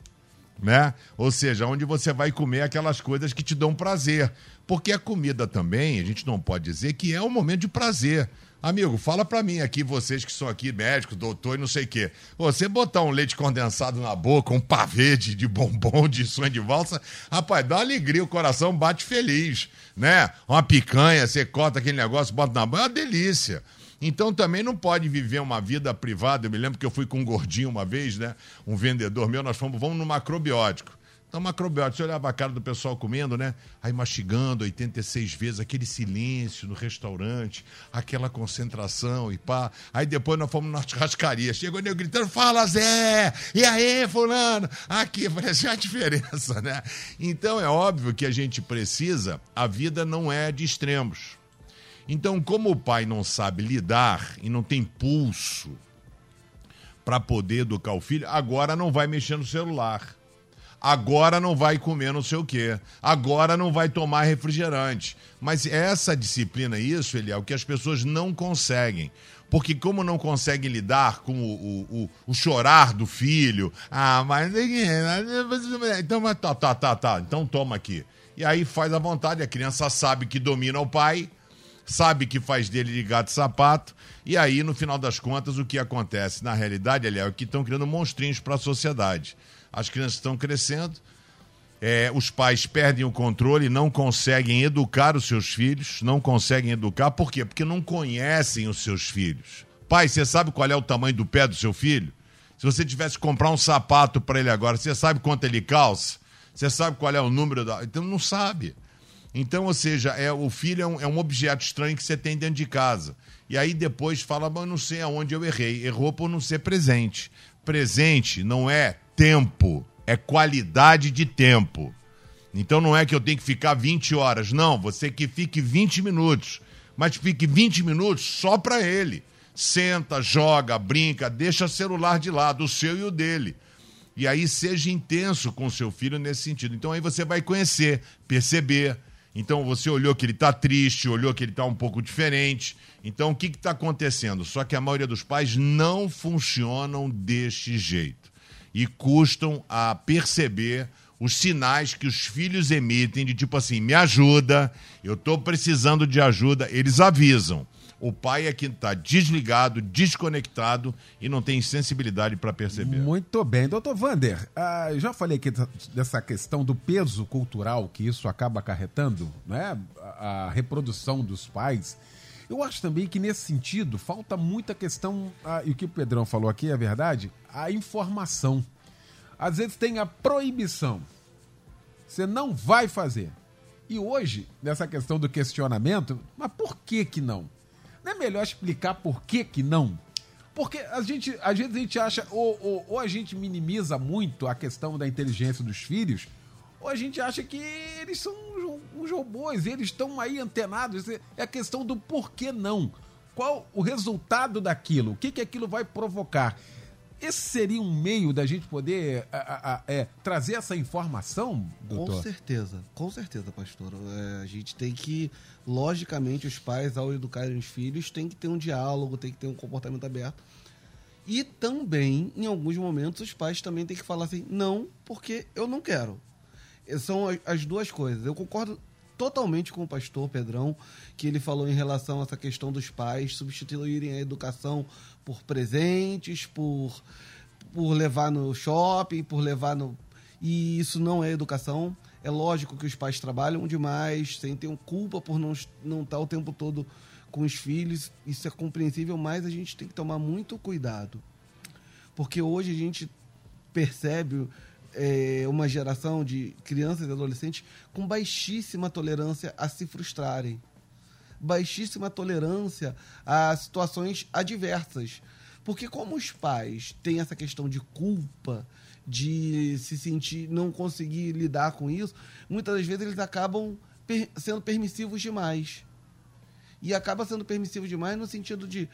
[0.62, 0.94] né?
[1.16, 4.30] Ou seja, onde você vai comer aquelas coisas que te dão prazer.
[4.66, 8.28] Porque a comida também, a gente não pode dizer que é um momento de prazer.
[8.62, 11.88] Amigo, fala para mim aqui, vocês que são aqui médicos, doutor e não sei o
[11.88, 12.10] quê.
[12.36, 16.60] Você botar um leite condensado na boca, um pavê de, de bombom, de sonho de
[16.60, 17.00] valsa,
[17.32, 20.28] rapaz, dá alegria, o coração bate feliz, né?
[20.46, 23.62] Uma picanha, você corta aquele negócio, bota na boca, é uma delícia.
[23.98, 26.46] Então também não pode viver uma vida privada.
[26.46, 28.34] Eu me lembro que eu fui com um gordinho uma vez, né?
[28.66, 30.92] Um vendedor meu, nós fomos, vamos no macrobiótico.
[31.30, 33.54] Então, macrobiótico, você olhava a cara do pessoal comendo, né?
[33.80, 39.70] Aí mastigando 86 vezes, aquele silêncio no restaurante, aquela concentração e pá.
[39.94, 41.54] Aí depois nós fomos na churrascaria.
[41.54, 43.32] Chegou o gritando: Fala, Zé!
[43.54, 44.68] E aí, Fulano?
[44.88, 46.82] Aqui, parece a diferença, né?
[47.20, 51.38] Então é óbvio que a gente precisa, a vida não é de extremos.
[52.08, 55.78] Então, como o pai não sabe lidar e não tem pulso
[57.04, 60.18] para poder educar o filho, agora não vai mexer no celular.
[60.80, 62.78] Agora não vai comer não sei o quê.
[63.02, 65.16] Agora não vai tomar refrigerante.
[65.40, 69.10] Mas essa disciplina, isso, ele é o que as pessoas não conseguem.
[69.50, 74.52] Porque como não conseguem lidar com o, o, o, o chorar do filho, ah, mas
[75.98, 78.04] então tá, tá, tá, tá, então toma aqui.
[78.36, 81.28] E aí faz a vontade, a criança sabe que domina o pai,
[81.84, 83.92] sabe que faz dele de gato sapato,
[84.24, 86.44] e aí, no final das contas, o que acontece?
[86.44, 89.36] Na realidade, aliás, é que estão criando monstrinhos para a sociedade.
[89.72, 90.94] As crianças estão crescendo,
[91.80, 97.10] é, os pais perdem o controle, não conseguem educar os seus filhos, não conseguem educar,
[97.10, 97.44] por quê?
[97.44, 99.64] Porque não conhecem os seus filhos.
[99.88, 102.12] Pai, você sabe qual é o tamanho do pé do seu filho?
[102.58, 106.18] Se você tivesse que comprar um sapato para ele agora, você sabe quanto ele calça?
[106.54, 107.82] Você sabe qual é o número da.
[107.82, 108.74] Então não sabe.
[109.32, 112.36] Então, ou seja, é, o filho é um, é um objeto estranho que você tem
[112.36, 113.16] dentro de casa.
[113.48, 115.86] E aí depois fala, mas não sei aonde eu errei.
[115.86, 117.30] Errou por não ser presente.
[117.64, 121.94] Presente não é tempo, é qualidade de tempo.
[122.54, 124.50] Então não é que eu tenho que ficar 20 horas.
[124.50, 126.62] Não, você que fique 20 minutos.
[126.96, 129.22] Mas fique 20 minutos só para ele.
[129.54, 133.56] Senta, joga, brinca, deixa o celular de lado, o seu e o dele.
[134.16, 136.74] E aí seja intenso com seu filho nesse sentido.
[136.74, 138.96] Então aí você vai conhecer, perceber,
[139.34, 142.74] então você olhou que ele está triste, olhou que ele está um pouco diferente.
[143.04, 144.46] Então o que está acontecendo?
[144.46, 148.19] Só que a maioria dos pais não funcionam deste jeito
[148.72, 154.72] e custam a perceber os sinais que os filhos emitem de tipo assim, me ajuda,
[155.04, 156.66] eu estou precisando de ajuda.
[156.70, 157.66] Eles avisam.
[158.00, 162.96] O pai é que está desligado, desconectado e não tem sensibilidade para perceber.
[162.96, 163.68] Muito bem.
[163.68, 165.52] Doutor Vander, ah, já falei aqui
[165.92, 169.78] dessa questão do peso cultural que isso acaba acarretando, né?
[170.18, 171.98] a reprodução dos pais.
[172.50, 176.26] Eu acho também que nesse sentido falta muita questão, ah, e o que o Pedrão
[176.26, 178.66] falou aqui é verdade, a informação.
[179.38, 181.00] Às vezes tem a proibição.
[182.08, 183.30] Você não vai fazer.
[183.88, 187.48] E hoje, nessa questão do questionamento, mas por que que não?
[188.02, 189.96] Não é melhor explicar por que que não?
[190.52, 194.48] Porque a gente, às vezes a gente acha, ou, ou, ou a gente minimiza muito
[194.48, 196.26] a questão da inteligência dos filhos,
[196.80, 198.49] ou a gente acha que eles são
[198.96, 201.08] uns robôs, eles estão aí antenados.
[201.08, 202.92] É a questão do por que não.
[203.34, 205.12] Qual o resultado daquilo?
[205.12, 206.58] O que, que aquilo vai provocar?
[207.20, 212.16] Esse seria um meio da gente poder a, a, a, é, trazer essa informação, doutor?
[212.16, 213.92] Com certeza, com certeza, pastor.
[213.92, 215.30] É, a gente tem que,
[215.66, 219.46] logicamente, os pais, ao educarem os filhos, tem que ter um diálogo, tem que ter
[219.46, 220.42] um comportamento aberto.
[221.26, 225.68] E também, em alguns momentos, os pais também têm que falar assim, não, porque eu
[225.68, 226.18] não quero.
[226.98, 228.24] São as duas coisas.
[228.24, 228.78] Eu concordo
[229.20, 230.74] totalmente com o pastor Pedrão,
[231.14, 234.86] que ele falou em relação a essa questão dos pais substituírem a educação
[235.24, 237.02] por presentes, por,
[237.74, 239.94] por levar no shopping, por levar no.
[240.40, 241.94] E isso não é educação.
[242.24, 245.52] É lógico que os pais trabalham demais, sem ter culpa por não,
[245.84, 246.86] não estar o tempo todo
[247.30, 248.10] com os filhos.
[248.26, 251.22] Isso é compreensível, mas a gente tem que tomar muito cuidado.
[252.16, 253.10] Porque hoje a gente
[253.72, 254.48] percebe
[254.94, 260.60] é, uma geração de crianças e adolescentes com baixíssima tolerância a se frustrarem,
[261.38, 265.22] baixíssima tolerância a situações adversas.
[265.64, 268.66] Porque como os pais têm essa questão de culpa,
[269.06, 272.14] de se sentir, não conseguir lidar com isso,
[272.48, 273.76] muitas das vezes eles acabam
[274.06, 275.84] per sendo permissivos demais.
[276.82, 278.88] E acaba sendo permissivo demais no sentido de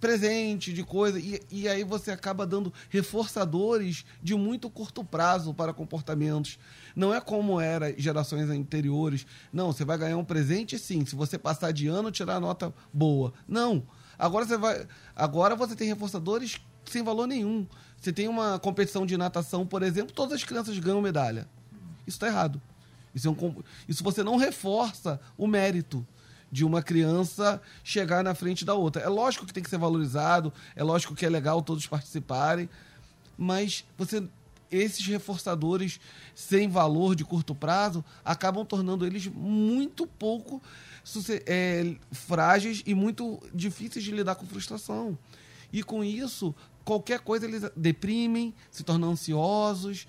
[0.00, 5.72] presente, de coisa, e, e aí você acaba dando reforçadores de muito curto prazo para
[5.72, 6.58] comportamentos.
[6.94, 9.26] Não é como era gerações anteriores.
[9.52, 13.32] Não, você vai ganhar um presente sim, se você passar de ano, tirar nota boa.
[13.46, 13.82] Não.
[14.18, 14.86] Agora você vai.
[15.14, 17.66] Agora você tem reforçadores sem valor nenhum.
[18.00, 21.48] Você tem uma competição de natação, por exemplo, todas as crianças ganham medalha.
[22.06, 22.60] Isso está errado.
[23.14, 26.06] Isso, é um, isso você não reforça o mérito
[26.50, 29.02] de uma criança chegar na frente da outra.
[29.02, 32.68] É lógico que tem que ser valorizado, é lógico que é legal todos participarem,
[33.36, 34.22] mas você
[34.70, 36.00] esses reforçadores
[36.34, 40.60] sem valor de curto prazo acabam tornando eles muito pouco
[41.46, 45.16] é, frágeis e muito difíceis de lidar com frustração.
[45.72, 50.06] E com isso, qualquer coisa eles deprimem, se tornam ansiosos,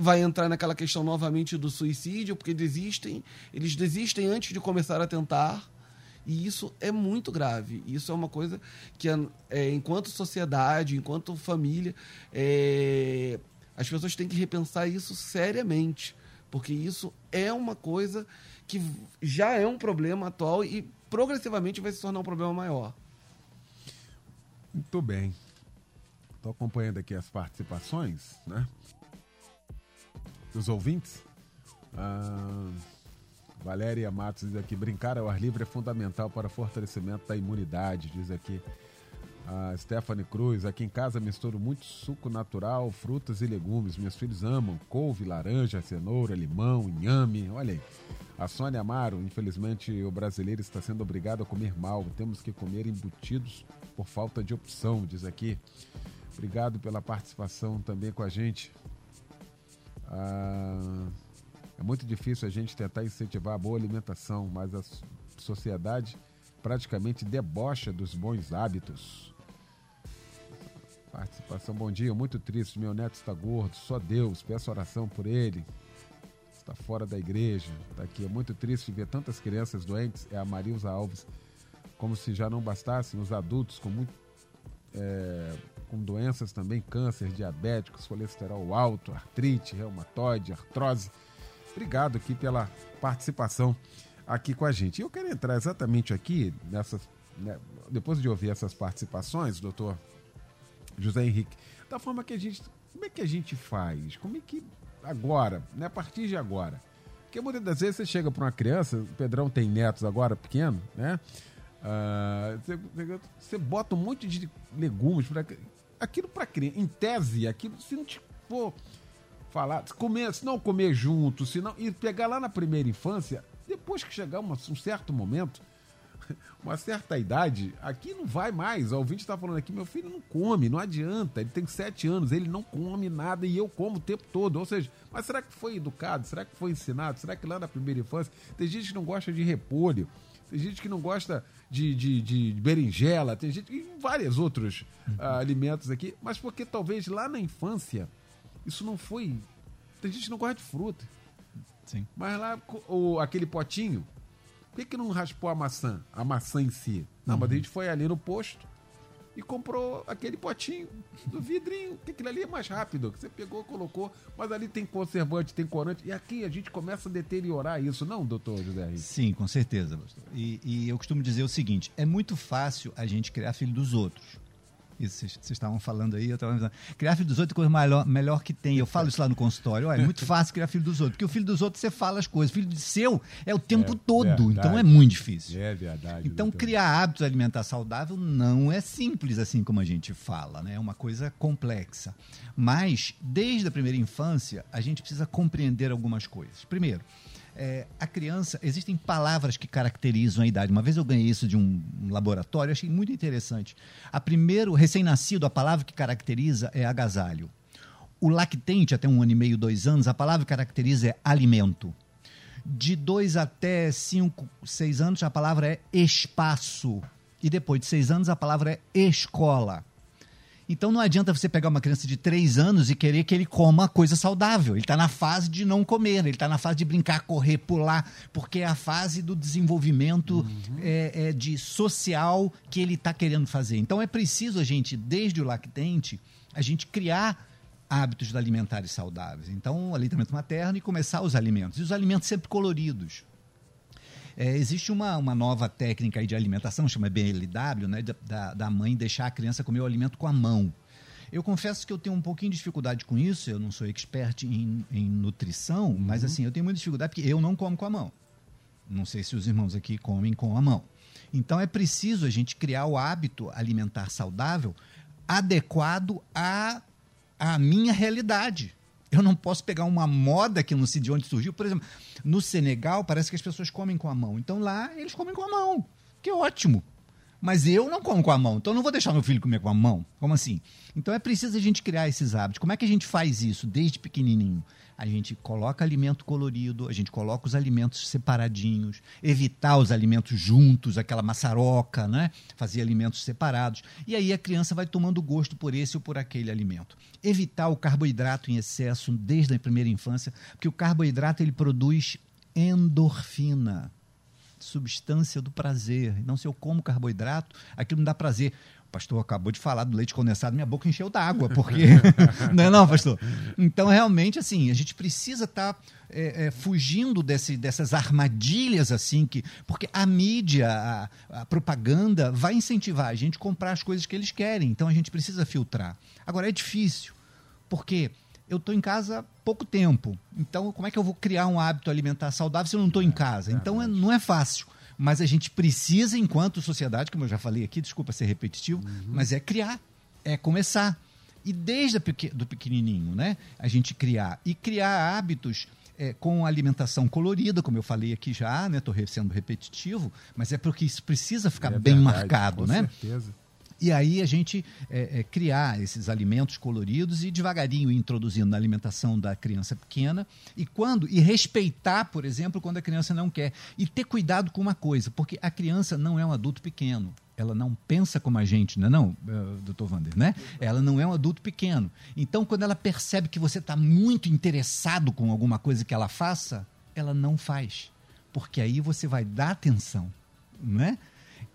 [0.00, 3.22] vai entrar naquela questão novamente do suicídio, porque desistem,
[3.52, 5.68] eles desistem antes de começar a tentar.
[6.26, 7.82] E isso é muito grave.
[7.86, 8.60] Isso é uma coisa
[8.98, 9.08] que,
[9.50, 11.94] é, enquanto sociedade, enquanto família,
[12.32, 13.38] é,
[13.76, 16.14] as pessoas têm que repensar isso seriamente.
[16.50, 18.26] Porque isso é uma coisa
[18.66, 18.82] que
[19.20, 22.94] já é um problema atual e progressivamente vai se tornar um problema maior.
[24.72, 25.34] Muito bem.
[26.36, 28.66] Estou acompanhando aqui as participações, né?
[30.52, 31.22] Dos ouvintes.
[31.96, 32.70] Ah,
[33.64, 38.30] Valéria Matos diz aqui: brincar ao ar livre é fundamental para fortalecimento da imunidade, diz
[38.30, 38.60] aqui.
[39.46, 43.96] A Stephanie Cruz, aqui em casa misturo muito suco natural, frutas e legumes.
[43.96, 47.50] Meus filhos amam couve, laranja, cenoura, limão, inhame.
[47.50, 47.80] Olha aí.
[48.38, 52.06] A Sônia Amaro, infelizmente o brasileiro está sendo obrigado a comer mal.
[52.16, 53.64] Temos que comer embutidos
[53.96, 55.58] por falta de opção, diz aqui.
[56.32, 58.72] Obrigado pela participação também com a gente.
[60.10, 61.06] Ah,
[61.78, 64.82] é muito difícil a gente tentar incentivar a boa alimentação, mas a
[65.38, 66.18] sociedade
[66.62, 69.34] praticamente debocha dos bons hábitos.
[71.10, 72.78] Participação, bom dia, muito triste.
[72.78, 75.64] Meu neto está gordo, só Deus, peço oração por ele.
[76.54, 78.24] Está fora da igreja, está aqui.
[78.24, 80.28] É muito triste ver tantas crianças doentes.
[80.30, 81.26] É a Marilza Alves.
[81.96, 84.12] Como se já não bastassem os adultos com muito
[84.94, 85.56] é,
[85.90, 91.10] com doenças também, câncer, diabéticos, colesterol alto, artrite, reumatoide, artrose.
[91.72, 92.70] Obrigado aqui pela
[93.00, 93.76] participação
[94.26, 95.02] aqui com a gente.
[95.02, 97.58] Eu quero entrar exatamente aqui nessas, né,
[97.90, 99.98] depois de ouvir essas participações, doutor
[100.96, 101.56] José Henrique,
[101.88, 102.62] da forma que a gente,
[102.92, 104.16] como é que a gente faz?
[104.16, 104.62] Como é que
[105.02, 106.80] agora, né, a partir de agora?
[107.24, 110.80] Porque muitas das vezes você chega para uma criança, o Pedrão tem netos agora pequeno,
[110.96, 111.18] né?
[111.80, 112.78] Uh, você,
[113.38, 115.46] você, bota um monte de legumes para
[116.00, 118.72] aquilo para criança, em tese, aquilo, se não te for
[119.50, 123.44] falar, se, comer, se não comer junto, se não, e pegar lá na primeira infância,
[123.68, 125.60] depois que chegar uma, um certo momento,
[126.62, 128.92] uma certa idade, aqui não vai mais.
[128.92, 131.40] O ouvinte está falando aqui, meu filho não come, não adianta.
[131.40, 134.56] Ele tem sete anos, ele não come nada e eu como o tempo todo.
[134.56, 136.26] Ou seja, mas será que foi educado?
[136.26, 137.18] Será que foi ensinado?
[137.18, 140.08] Será que lá na primeira infância tem gente que não gosta de repolho?
[140.48, 143.72] Tem gente que não gosta de, de, de berinjela, tem gente.
[143.72, 145.14] e vários outros uhum.
[145.14, 148.08] uh, alimentos aqui, mas porque talvez lá na infância
[148.66, 149.38] isso não foi.
[150.02, 151.08] Tem gente que não gosta de fruta.
[151.86, 152.06] Sim.
[152.16, 154.06] Mas lá, o, aquele potinho,
[154.70, 156.04] por que, que não raspou a maçã?
[156.12, 157.06] A maçã em si?
[157.24, 158.66] Não, mas a gente foi ali no posto
[159.40, 160.86] e comprou aquele potinho
[161.26, 163.10] do vidrinho, que aquilo ali é mais rápido.
[163.10, 166.06] que Você pegou, colocou, mas ali tem conservante, tem corante.
[166.06, 169.00] E aqui a gente começa a deteriorar isso, não, doutor José Henrique?
[169.00, 170.22] Sim, com certeza, pastor.
[170.34, 173.94] E, e eu costumo dizer o seguinte: é muito fácil a gente criar filho dos
[173.94, 174.38] outros.
[175.00, 176.72] Isso vocês estavam falando aí, eu estava pensando.
[176.98, 178.76] Criar filho dos outros é a coisa melhor, melhor que tem.
[178.76, 179.88] Eu falo isso lá no consultório.
[179.88, 182.18] Olha, é muito fácil criar filho dos outros, porque o filho dos outros você fala
[182.18, 182.50] as coisas.
[182.50, 184.52] O filho de seu é o tempo É todo, verdade.
[184.68, 185.60] então é muito difícil.
[185.60, 186.28] É verdade.
[186.28, 186.58] Então, doutor.
[186.58, 190.74] criar hábitos alimentares saudáveis não é simples assim como a gente fala, né?
[190.74, 192.14] É uma coisa complexa.
[192.54, 196.64] Mas, desde a primeira infância, a gente precisa compreender algumas coisas.
[196.64, 197.00] Primeiro,
[197.60, 200.72] é, a criança, existem palavras que caracterizam a idade.
[200.72, 203.76] Uma vez eu ganhei isso de um, laboratório, achei muito interessante.
[204.10, 207.50] A primeiro, recém-nascido, a palavra que caracteriza é agasalho.
[208.18, 211.94] O lactente, até um ano e meio, dois anos, a palavra que caracteriza é alimento.
[212.64, 217.02] De dois até cinco, seis anos, a palavra é espaço.
[217.42, 219.84] E depois de seis anos, a palavra é escola.
[220.72, 223.88] Então não adianta você pegar uma criança de três anos e querer que ele coma
[223.88, 224.74] coisa saudável.
[224.74, 228.08] Ele está na fase de não comer, ele está na fase de brincar, correr, pular,
[228.32, 230.46] porque é a fase do desenvolvimento
[230.80, 233.78] é, é, de social que ele está querendo fazer.
[233.78, 236.20] Então é preciso a gente, desde o lactente,
[236.54, 237.48] a gente criar
[237.88, 239.48] hábitos alimentares saudáveis.
[239.48, 241.80] Então, aleitamento materno e começar os alimentos.
[241.80, 243.24] E os alimentos sempre coloridos.
[244.42, 249.26] É, existe uma, uma nova técnica de alimentação, chama BLW, né, da, da mãe deixar
[249.26, 250.72] a criança comer o alimento com a mão.
[251.30, 254.44] Eu confesso que eu tenho um pouquinho de dificuldade com isso, eu não sou expert
[254.44, 257.90] em, em nutrição, mas assim, eu tenho muita dificuldade porque eu não como com a
[257.90, 258.10] mão.
[258.88, 260.84] Não sei se os irmãos aqui comem com a mão.
[261.34, 264.74] Então é preciso a gente criar o hábito alimentar saudável
[265.28, 266.80] adequado à,
[267.38, 268.74] à minha realidade.
[269.10, 271.52] Eu não posso pegar uma moda que não sei de onde surgiu.
[271.52, 271.86] Por exemplo,
[272.24, 274.38] no Senegal parece que as pessoas comem com a mão.
[274.38, 275.84] Então lá eles comem com a mão.
[276.22, 276.82] Que ótimo.
[277.40, 279.60] Mas eu não como com a mão, então eu não vou deixar meu filho comer
[279.60, 280.04] com a mão.
[280.18, 280.60] Como assim?
[280.94, 282.58] Então é preciso a gente criar esses hábitos.
[282.58, 284.62] Como é que a gente faz isso desde pequenininho?
[285.00, 290.98] A gente coloca alimento colorido, a gente coloca os alimentos separadinhos, evitar os alimentos juntos,
[290.98, 292.30] aquela maçaroca, né?
[292.54, 293.82] Fazer alimentos separados.
[294.06, 296.98] E aí a criança vai tomando gosto por esse ou por aquele alimento.
[297.22, 302.18] Evitar o carboidrato em excesso desde a primeira infância, porque o carboidrato ele produz
[302.54, 303.90] endorfina
[304.58, 306.14] substância do prazer.
[306.18, 308.52] Então, se eu como carboidrato, aquilo me dá prazer.
[308.90, 311.86] Pastor acabou de falar do leite condensado, minha boca encheu d'água, porque.
[312.52, 313.18] não é, não, pastor?
[313.56, 319.26] Então, realmente, assim, a gente precisa estar tá, é, é, fugindo desse, dessas armadilhas, assim,
[319.26, 319.44] que.
[319.66, 321.08] Porque a mídia, a,
[321.42, 324.70] a propaganda, vai incentivar a gente a comprar as coisas que eles querem.
[324.70, 325.96] Então, a gente precisa filtrar.
[326.26, 327.12] Agora, é difícil,
[327.68, 328.10] porque
[328.48, 330.18] eu estou em casa há pouco tempo.
[330.36, 333.02] Então, como é que eu vou criar um hábito alimentar saudável se eu não estou
[333.02, 333.52] em casa?
[333.52, 334.66] Então, é, não é fácil.
[335.02, 339.32] Mas a gente precisa, enquanto sociedade, como eu já falei aqui, desculpa ser repetitivo, mas
[339.32, 339.80] é criar,
[340.22, 341.00] é começar.
[341.42, 343.38] E desde pequ do pequenininho, né?
[343.58, 344.38] A gente criar.
[344.44, 345.66] E criar hábitos
[345.98, 348.76] é, com alimentação colorida, como eu falei aqui já, né?
[348.76, 352.86] Estou sendo repetitivo, mas é porque isso precisa ficar É bem verdade, marcado, com né?
[353.00, 353.34] certeza.
[353.80, 359.18] E aí a gente é, é, criar esses alimentos coloridos e devagarinho introduzindo na alimentação
[359.18, 360.26] da criança pequena
[360.56, 364.60] e quando e respeitar, por exemplo, quando a criança não quer e ter cuidado com
[364.60, 367.14] uma coisa, porque a criança não é um adulto pequeno.
[367.36, 370.34] Ela não pensa como a gente, não é não, eh, doutor Vander, né?
[370.60, 371.90] Ela não é um adulto pequeno.
[372.14, 376.66] Então, quando ela percebe que você está muito interessado com alguma coisa que ela faça,
[376.94, 377.90] ela não faz.
[378.30, 380.12] Porque aí você vai dar atenção,
[380.62, 380.98] né?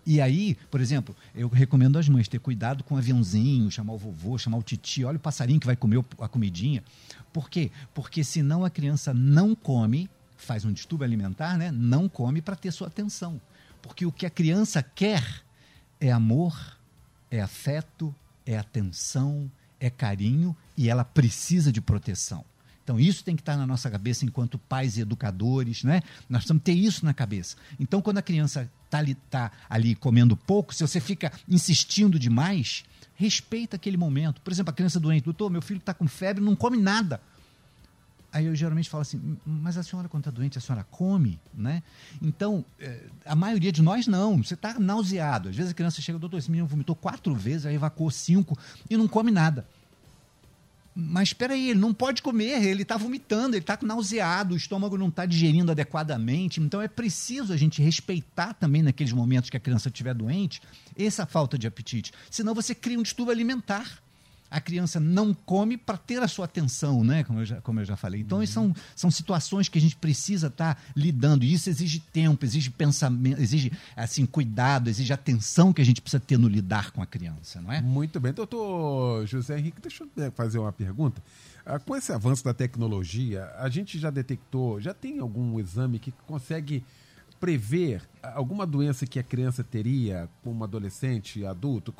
[0.04, 3.98] E aí, por exemplo, eu recomendo às mães ter cuidado com o aviãozinho, chamar o
[3.98, 6.82] vovô, chamar o titi, olha o passarinho que vai comer a comidinha.
[7.32, 7.70] Por quê?
[7.94, 11.70] Porque senão a criança não come, faz um distúrbio alimentar, né?
[11.70, 13.40] Não come para ter sua atenção.
[13.82, 15.42] Porque o que a criança quer
[16.00, 16.78] é amor,
[17.30, 18.14] é afeto,
[18.44, 22.44] é atenção, é carinho e ela precisa de proteção.
[22.86, 26.02] Então, isso tem que estar na nossa cabeça enquanto pais e educadores, né?
[26.28, 27.56] Nós precisamos ter isso na cabeça.
[27.80, 32.84] Então, quando a criança está ali, tá ali comendo pouco, se você fica insistindo demais,
[33.16, 34.40] respeita aquele momento.
[34.40, 37.20] Por exemplo, a criança doente, doutor, meu filho está com febre, não come nada.
[38.32, 41.82] Aí eu geralmente falo assim, mas a senhora, quando está doente, a senhora come, né?
[42.22, 42.64] Então,
[43.24, 44.44] a maioria de nós não.
[44.44, 45.48] Você está nauseado.
[45.48, 48.56] Às vezes a criança chega, doutor, esse menino vomitou quatro vezes, aí evacuou cinco
[48.88, 49.66] e não come nada.
[50.98, 54.96] Mas espera aí, ele não pode comer, ele está vomitando, ele está nauseado, o estômago
[54.96, 56.58] não está digerindo adequadamente.
[56.58, 60.62] Então é preciso a gente respeitar também naqueles momentos que a criança estiver doente
[60.96, 62.12] essa falta de apetite.
[62.30, 64.02] Senão você cria um distúrbio alimentar.
[64.50, 67.24] A criança não come para ter a sua atenção, né?
[67.24, 68.20] Como eu já, como eu já falei.
[68.20, 68.46] Então, uhum.
[68.46, 71.44] são, são situações que a gente precisa estar tá lidando.
[71.44, 76.20] E isso exige tempo, exige pensamento, exige assim, cuidado, exige atenção que a gente precisa
[76.20, 77.80] ter no lidar com a criança, não é?
[77.80, 78.32] Muito bem.
[78.32, 81.22] Doutor José Henrique, deixa eu fazer uma pergunta.
[81.64, 86.12] Ah, com esse avanço da tecnologia, a gente já detectou, já tem algum exame que
[86.26, 86.84] consegue
[87.40, 91.94] prever alguma doença que a criança teria como adolescente, adulto,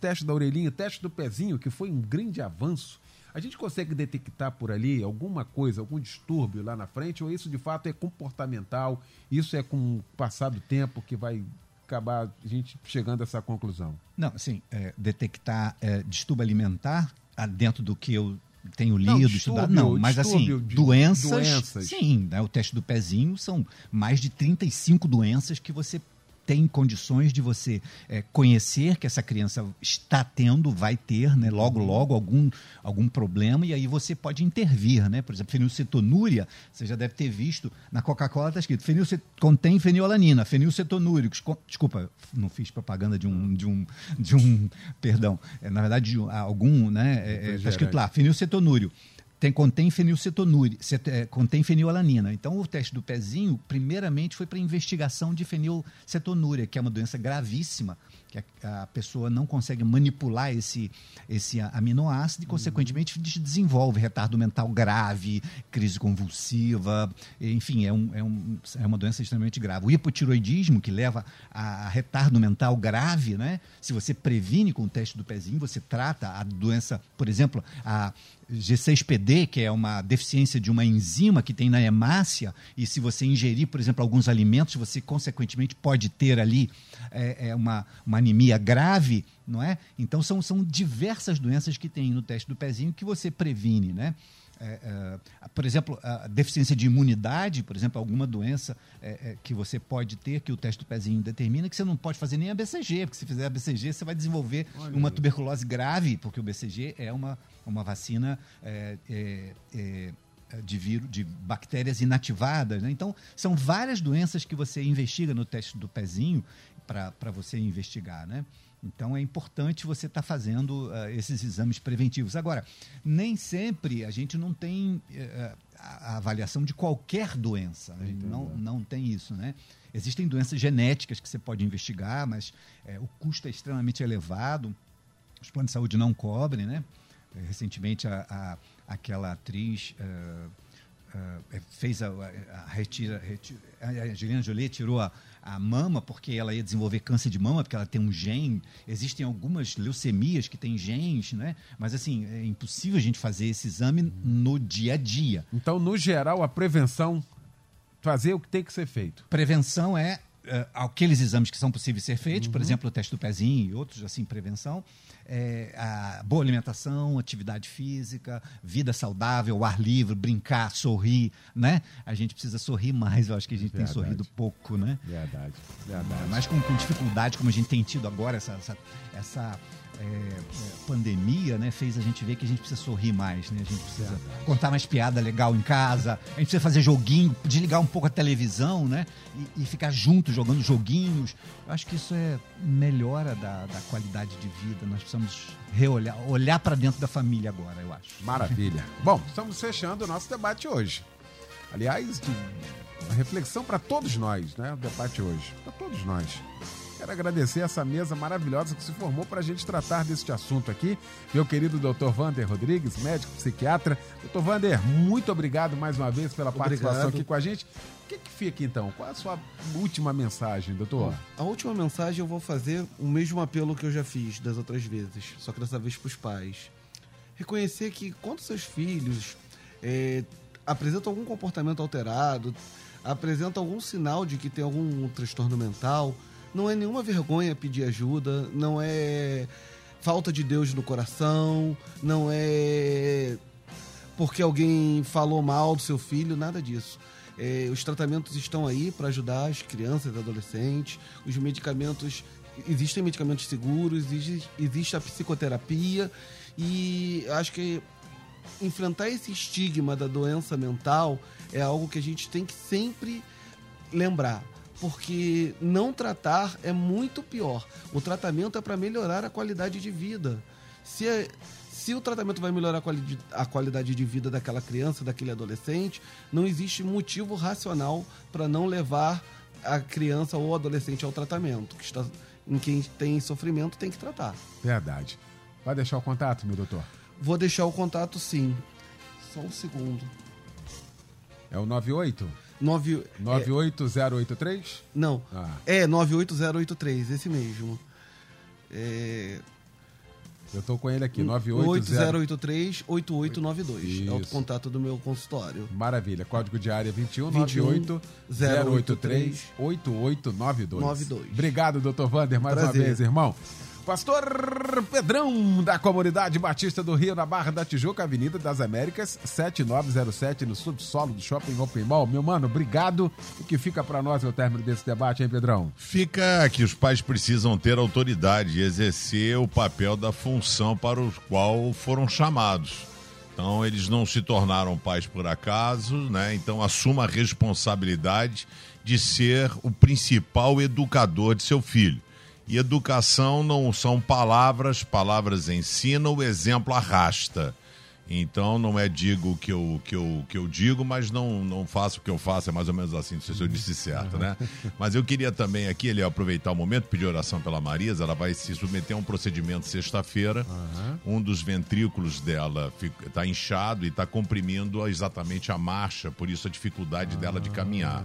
[0.00, 3.00] teste da orelhinha, teste do pezinho, que foi um grande avanço,
[3.34, 7.50] a gente consegue detectar por ali alguma coisa, algum distúrbio lá na frente, ou isso
[7.50, 11.44] de fato é comportamental, isso é com o passar do tempo que vai
[11.84, 13.98] acabar a gente chegando a essa conclusão?
[14.16, 17.12] Não, assim, é, detectar é, distúrbio alimentar
[17.50, 18.38] dentro do que eu
[18.76, 23.36] tenho lido, não, estudado, não, mas assim, doenças, doenças, sim, né, o teste do pezinho
[23.36, 26.00] são mais de 35 doenças que você
[26.46, 31.80] tem condições de você é, conhecer que essa criança está tendo, vai ter, né, logo,
[31.80, 31.86] uhum.
[31.86, 32.50] logo, algum,
[32.82, 35.22] algum problema, e aí você pode intervir, né?
[35.22, 40.44] Por exemplo, fenilcetonúria, você já deve ter visto, na Coca-Cola está escrito, fenilcet contém fenilalanina,
[40.44, 43.86] fenilcetonúricos, desculpa, não fiz propaganda de um, de um,
[44.18, 44.68] de um
[45.00, 48.90] perdão, é, na verdade, de algum, né, está é, é escrito lá, fenilcetonúrio
[49.38, 52.32] tem, contém fenilcetonúria, é, contém fenilalanina.
[52.32, 57.18] Então, o teste do pezinho, primeiramente, foi para investigação de fenilcetonúria, que é uma doença
[57.18, 57.98] gravíssima,
[58.34, 60.90] que a, a, pessoa não consegue manipular esse,
[61.28, 68.58] esse aminoácido e, consequentemente, desenvolve retardo mental grave, crise convulsiva, enfim, é, um, é, um,
[68.78, 69.86] é uma doença extremamente grave.
[69.86, 73.60] O hipotiroidismo, que leva a, a retardo mental grave, né?
[73.80, 78.12] se você previne com o teste do pezinho, você trata a doença, por exemplo, a
[78.52, 83.24] G6PD, que é uma deficiência de uma enzima que tem na hemácia, e se você
[83.24, 86.70] ingerir, por exemplo, alguns alimentos, você consequentemente pode ter ali
[87.10, 89.78] é, é uma, uma anemia grave, não é?
[89.98, 94.14] Então são, são diversas doenças que tem no teste do pezinho que você previne, né?
[94.60, 94.78] É,
[95.42, 99.78] é, por exemplo, a deficiência de imunidade, por exemplo, alguma doença é, é que você
[99.78, 102.54] pode ter, que o teste do pezinho determina, que você não pode fazer nem a
[102.54, 106.42] BCG, porque se fizer a BCG, você vai desenvolver Olha uma tuberculose grave, porque o
[106.42, 110.12] BCG é uma, uma vacina é, é,
[110.64, 112.82] de vírus, de bactérias inativadas.
[112.82, 112.90] Né?
[112.90, 116.44] Então, são várias doenças que você investiga no teste do pezinho
[116.86, 118.44] para você investigar, né?
[118.84, 122.36] Então é importante você estar tá fazendo uh, esses exames preventivos.
[122.36, 122.64] Agora,
[123.02, 127.96] nem sempre a gente não tem uh, a avaliação de qualquer doença.
[127.98, 129.54] A gente não, não tem isso, né?
[129.92, 132.52] Existem doenças genéticas que você pode investigar, mas
[132.84, 134.74] uh, o custo é extremamente elevado.
[135.40, 136.84] Os planos de saúde não cobrem, né?
[137.48, 139.94] Recentemente, a, a aquela atriz
[141.70, 145.10] fez a, a, retira, retira, a Angelina Jolie tirou a,
[145.44, 148.62] a mama porque ela ia desenvolver câncer de mama, porque ela tem um gene.
[148.88, 151.54] Existem algumas leucemias que têm genes, né?
[151.78, 155.44] Mas assim, é impossível a gente fazer esse exame no dia a dia.
[155.52, 157.22] Então, no geral, a prevenção
[158.00, 159.24] fazer o que tem que ser feito.
[159.28, 160.18] Prevenção é
[160.72, 162.52] aqueles exames que são possíveis ser feitos, uhum.
[162.52, 164.84] por exemplo, o teste do pezinho e outros, assim, prevenção
[165.26, 171.82] é, a boa alimentação, atividade física, vida saudável, ar livre, brincar, sorrir, né?
[172.04, 173.92] A gente precisa sorrir mais, eu acho que a gente verdade.
[173.92, 174.98] tem sorrido pouco, né?
[175.04, 175.54] Verdade,
[175.86, 176.28] verdade.
[176.28, 178.76] Mas com, com dificuldade, como a gente tem tido agora, essa, essa,
[179.14, 179.60] essa
[180.00, 180.40] é, é,
[180.86, 183.62] pandemia, né, fez a gente ver que a gente precisa sorrir mais, né?
[183.62, 187.80] A gente precisa contar mais piada legal em casa, a gente precisa fazer joguinho, desligar
[187.80, 189.06] um pouco a televisão, né?
[189.56, 191.34] E, e ficar junto jogando joguinhos.
[191.66, 194.86] Eu acho que isso é melhora da, da qualidade de vida.
[194.86, 198.22] Nós precisamos reolhar, olhar para dentro da família agora, eu acho.
[198.22, 198.84] Maravilha.
[199.02, 201.04] Bom, estamos fechando o nosso debate hoje.
[201.72, 202.20] Aliás,
[203.06, 204.72] uma reflexão para todos nós, né?
[204.72, 206.26] O debate hoje, para todos nós.
[206.96, 210.96] Quero agradecer essa mesa maravilhosa que se formou para a gente tratar deste assunto aqui.
[211.32, 212.10] Meu querido Dr.
[212.10, 213.98] Vander Rodrigues, médico psiquiatra.
[214.22, 214.38] Dr.
[214.38, 216.68] Vander, muito obrigado mais uma vez pela obrigado.
[216.68, 217.64] participação aqui com a gente.
[218.04, 218.92] O que, que fica então?
[218.96, 219.38] Qual a sua
[219.74, 221.12] última mensagem, doutor?
[221.36, 224.84] A última mensagem eu vou fazer o mesmo apelo que eu já fiz das outras
[224.84, 226.70] vezes, só que dessa vez para os pais.
[227.34, 229.36] Reconhecer que quando seus filhos
[229.82, 230.22] é,
[230.64, 232.54] apresentam algum comportamento alterado,
[233.02, 236.14] apresentam algum sinal de que tem algum transtorno mental,
[236.54, 239.48] não é nenhuma vergonha pedir ajuda, não é
[240.00, 243.36] falta de Deus no coração, não é
[244.16, 246.98] porque alguém falou mal do seu filho, nada disso.
[247.36, 252.22] É, os tratamentos estão aí para ajudar as crianças e adolescentes, os medicamentos,
[252.68, 256.12] existem medicamentos seguros, existe, existe a psicoterapia
[256.56, 257.82] e acho que
[258.62, 261.18] enfrentar esse estigma da doença mental
[261.52, 263.20] é algo que a gente tem que sempre
[263.92, 264.44] lembrar
[264.80, 267.66] porque não tratar é muito pior.
[267.92, 270.42] O tratamento é para melhorar a qualidade de vida.
[270.82, 271.28] Se,
[271.70, 276.00] Se o tratamento vai melhorar a, quali a qualidade de vida daquela criança, daquele adolescente,
[276.32, 279.22] não existe motivo racional para não levar
[279.62, 281.76] a criança ou adolescente ao tratamento.
[281.76, 282.04] Que está,
[282.46, 284.34] em quem tem sofrimento tem que tratar.
[284.62, 285.18] Verdade.
[285.64, 286.84] Vai deixar o contato, meu doutor?
[287.20, 288.54] Vou deixar o contato sim.
[289.32, 290.04] Só um segundo.
[291.50, 292.28] É o 98?
[292.60, 294.60] 9, 98083?
[294.66, 295.22] É, não.
[295.32, 295.50] Ah.
[295.66, 297.78] É 98083, esse mesmo.
[298.70, 299.38] É,
[300.54, 304.06] eu estou com ele aqui, 98083 8892.
[304.06, 305.68] É o contato do meu consultório.
[305.72, 306.24] Maravilha.
[306.24, 308.00] Código de área 21 98
[308.30, 311.28] 083 8892.
[311.32, 312.80] Obrigado, doutor Vander, mais Prazer.
[312.80, 313.34] uma vez, irmão.
[313.84, 320.46] Pastor Pedrão, da comunidade Batista do Rio, na Barra da Tijuca, Avenida das Américas, 7907,
[320.46, 322.06] no subsolo do Shopping Open Mall.
[322.06, 323.12] Meu mano, obrigado.
[323.38, 325.70] O que fica para nós no término desse debate, hein, Pedrão?
[325.76, 331.12] Fica que os pais precisam ter autoridade e exercer o papel da função para o
[331.28, 332.86] qual foram chamados.
[333.34, 336.34] Então, eles não se tornaram pais por acaso, né?
[336.34, 338.48] Então, assuma a responsabilidade
[338.82, 342.00] de ser o principal educador de seu filho.
[342.46, 347.54] E educação não são palavras, palavras ensinam, o exemplo arrasta.
[348.08, 351.66] Então não é digo o que eu, que eu, que eu digo, mas não, não
[351.66, 353.74] faço o que eu faço, é mais ou menos assim, não sei se eu disse
[353.74, 354.36] certo, né?
[354.78, 358.34] Mas eu queria também aqui, ele aproveitar o momento, pedir oração pela Marisa, ela vai
[358.34, 360.46] se submeter a um procedimento sexta-feira.
[360.46, 361.16] Uhum.
[361.16, 362.70] Um dos ventrículos dela
[363.06, 367.20] está inchado e está comprimindo exatamente a marcha, por isso a dificuldade uhum.
[367.20, 368.04] dela de caminhar.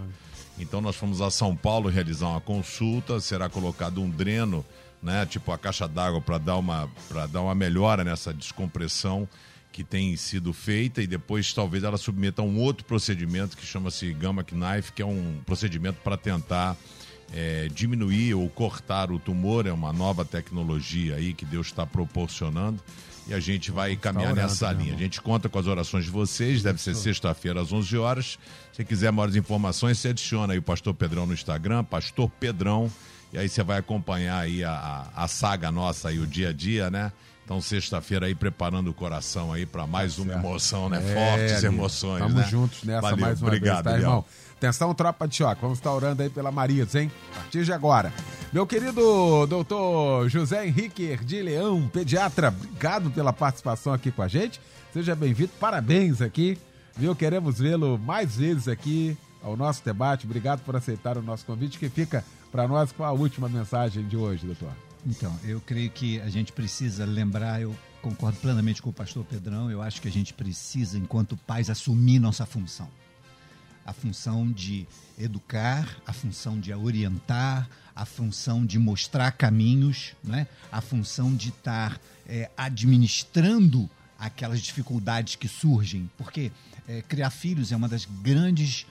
[0.60, 4.66] Então nós fomos a São Paulo realizar uma consulta, será colocado um dreno,
[5.02, 9.28] né, tipo a caixa d'água para dar uma para dar uma melhora nessa descompressão
[9.72, 14.12] que tem sido feita e depois talvez ela submeta a um outro procedimento que chama-se
[14.14, 16.76] Gamma Knife, que é um procedimento para tentar
[17.34, 22.84] é, diminuir ou cortar o tumor, é uma nova tecnologia aí que Deus está proporcionando
[23.30, 24.96] e a gente vai caminhar orando, nessa linha.
[24.96, 28.40] A gente conta com as orações de vocês, deve ser sexta-feira às 11 horas.
[28.80, 32.90] Se quiser maiores informações, você adiciona aí o Pastor Pedrão no Instagram, Pastor Pedrão,
[33.34, 36.54] e aí você vai acompanhar aí a, a, a saga nossa aí, o dia a
[36.54, 37.12] dia, né?
[37.44, 40.98] Então, sexta-feira aí, preparando o coração aí para mais tá uma emoção, né?
[40.98, 42.48] É, Fortes emoções, Tamo né?
[42.50, 44.26] juntos nessa Valeu, mais uma obrigado, vez, tá, irmão?
[44.56, 45.62] Atenção, tropa de choque.
[45.62, 47.12] Vamos estar orando aí pela Marias, hein?
[47.34, 48.14] A partir de agora.
[48.54, 54.62] Meu querido doutor José Henrique de Leão, pediatra, obrigado pela participação aqui com a gente.
[54.94, 56.58] Seja bem-vindo, parabéns aqui.
[57.00, 57.16] Viu?
[57.16, 60.26] Queremos vê-lo mais vezes aqui ao nosso debate.
[60.26, 64.18] Obrigado por aceitar o nosso convite, que fica para nós com a última mensagem de
[64.18, 64.74] hoje, doutor.
[65.08, 69.72] Então, eu creio que a gente precisa lembrar, eu concordo plenamente com o pastor Pedrão,
[69.72, 72.90] eu acho que a gente precisa, enquanto pais, assumir nossa função
[73.86, 74.88] a função de
[75.18, 80.46] educar, a função de orientar, a função de mostrar caminhos, né?
[80.72, 83.90] a função de estar é, administrando
[84.20, 86.52] aquelas dificuldades que surgem, porque
[86.88, 88.86] é, criar filhos é uma das grandes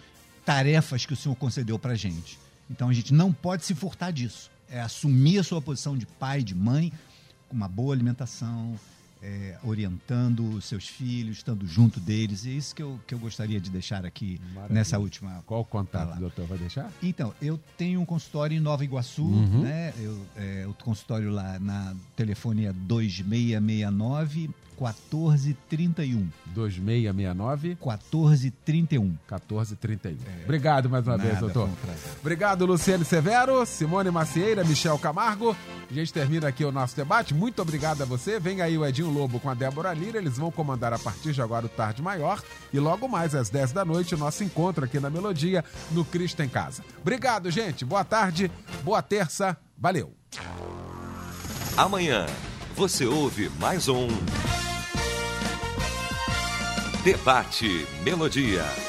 [0.45, 2.39] tarefas que o Senhor concedeu para a gente.
[2.71, 4.51] Então a gente não pode se furtar disso.
[4.71, 6.93] É assumir a sua posição de pai, de mãe,
[7.49, 8.79] com uma boa alimentação,
[9.23, 12.45] é, orientando seus filhos, estando junto deles.
[12.45, 14.75] E é isso que eu, que eu gostaria de deixar aqui Maravilha.
[14.75, 15.43] nessa última.
[15.47, 16.21] Qual o contato, fala.
[16.21, 16.91] doutor, vai deixar?
[17.03, 19.63] Então, eu tenho um consultório em Nova Iguaçu, uhum.
[19.63, 19.93] né?
[19.99, 26.29] Eu, é, o consultório lá na telefonia 2669 1431.
[26.47, 29.19] 2669 1431.
[29.29, 30.19] 1431.
[30.27, 31.69] É, Obrigado mais uma nada, vez, doutor.
[31.69, 31.75] Um
[32.21, 35.57] Obrigado, Luciane Severo, Simone Macieira, Michel Camargo.
[35.91, 37.35] A gente termina aqui o nosso debate.
[37.35, 38.39] Muito obrigado a você.
[38.39, 40.19] Vem aí o Edinho Lobo com a Débora Lira.
[40.19, 42.43] Eles vão comandar a partir de agora o Tarde Maior.
[42.73, 46.43] E logo mais, às 10 da noite, o nosso encontro aqui na Melodia, no Cristo
[46.43, 46.85] em Casa.
[47.01, 47.85] Obrigado, gente.
[47.85, 48.51] Boa tarde,
[48.85, 49.57] boa terça.
[49.77, 50.13] Valeu.
[51.77, 52.27] Amanhã
[52.75, 54.09] você ouve mais um.
[57.09, 58.88] Debate Melodia.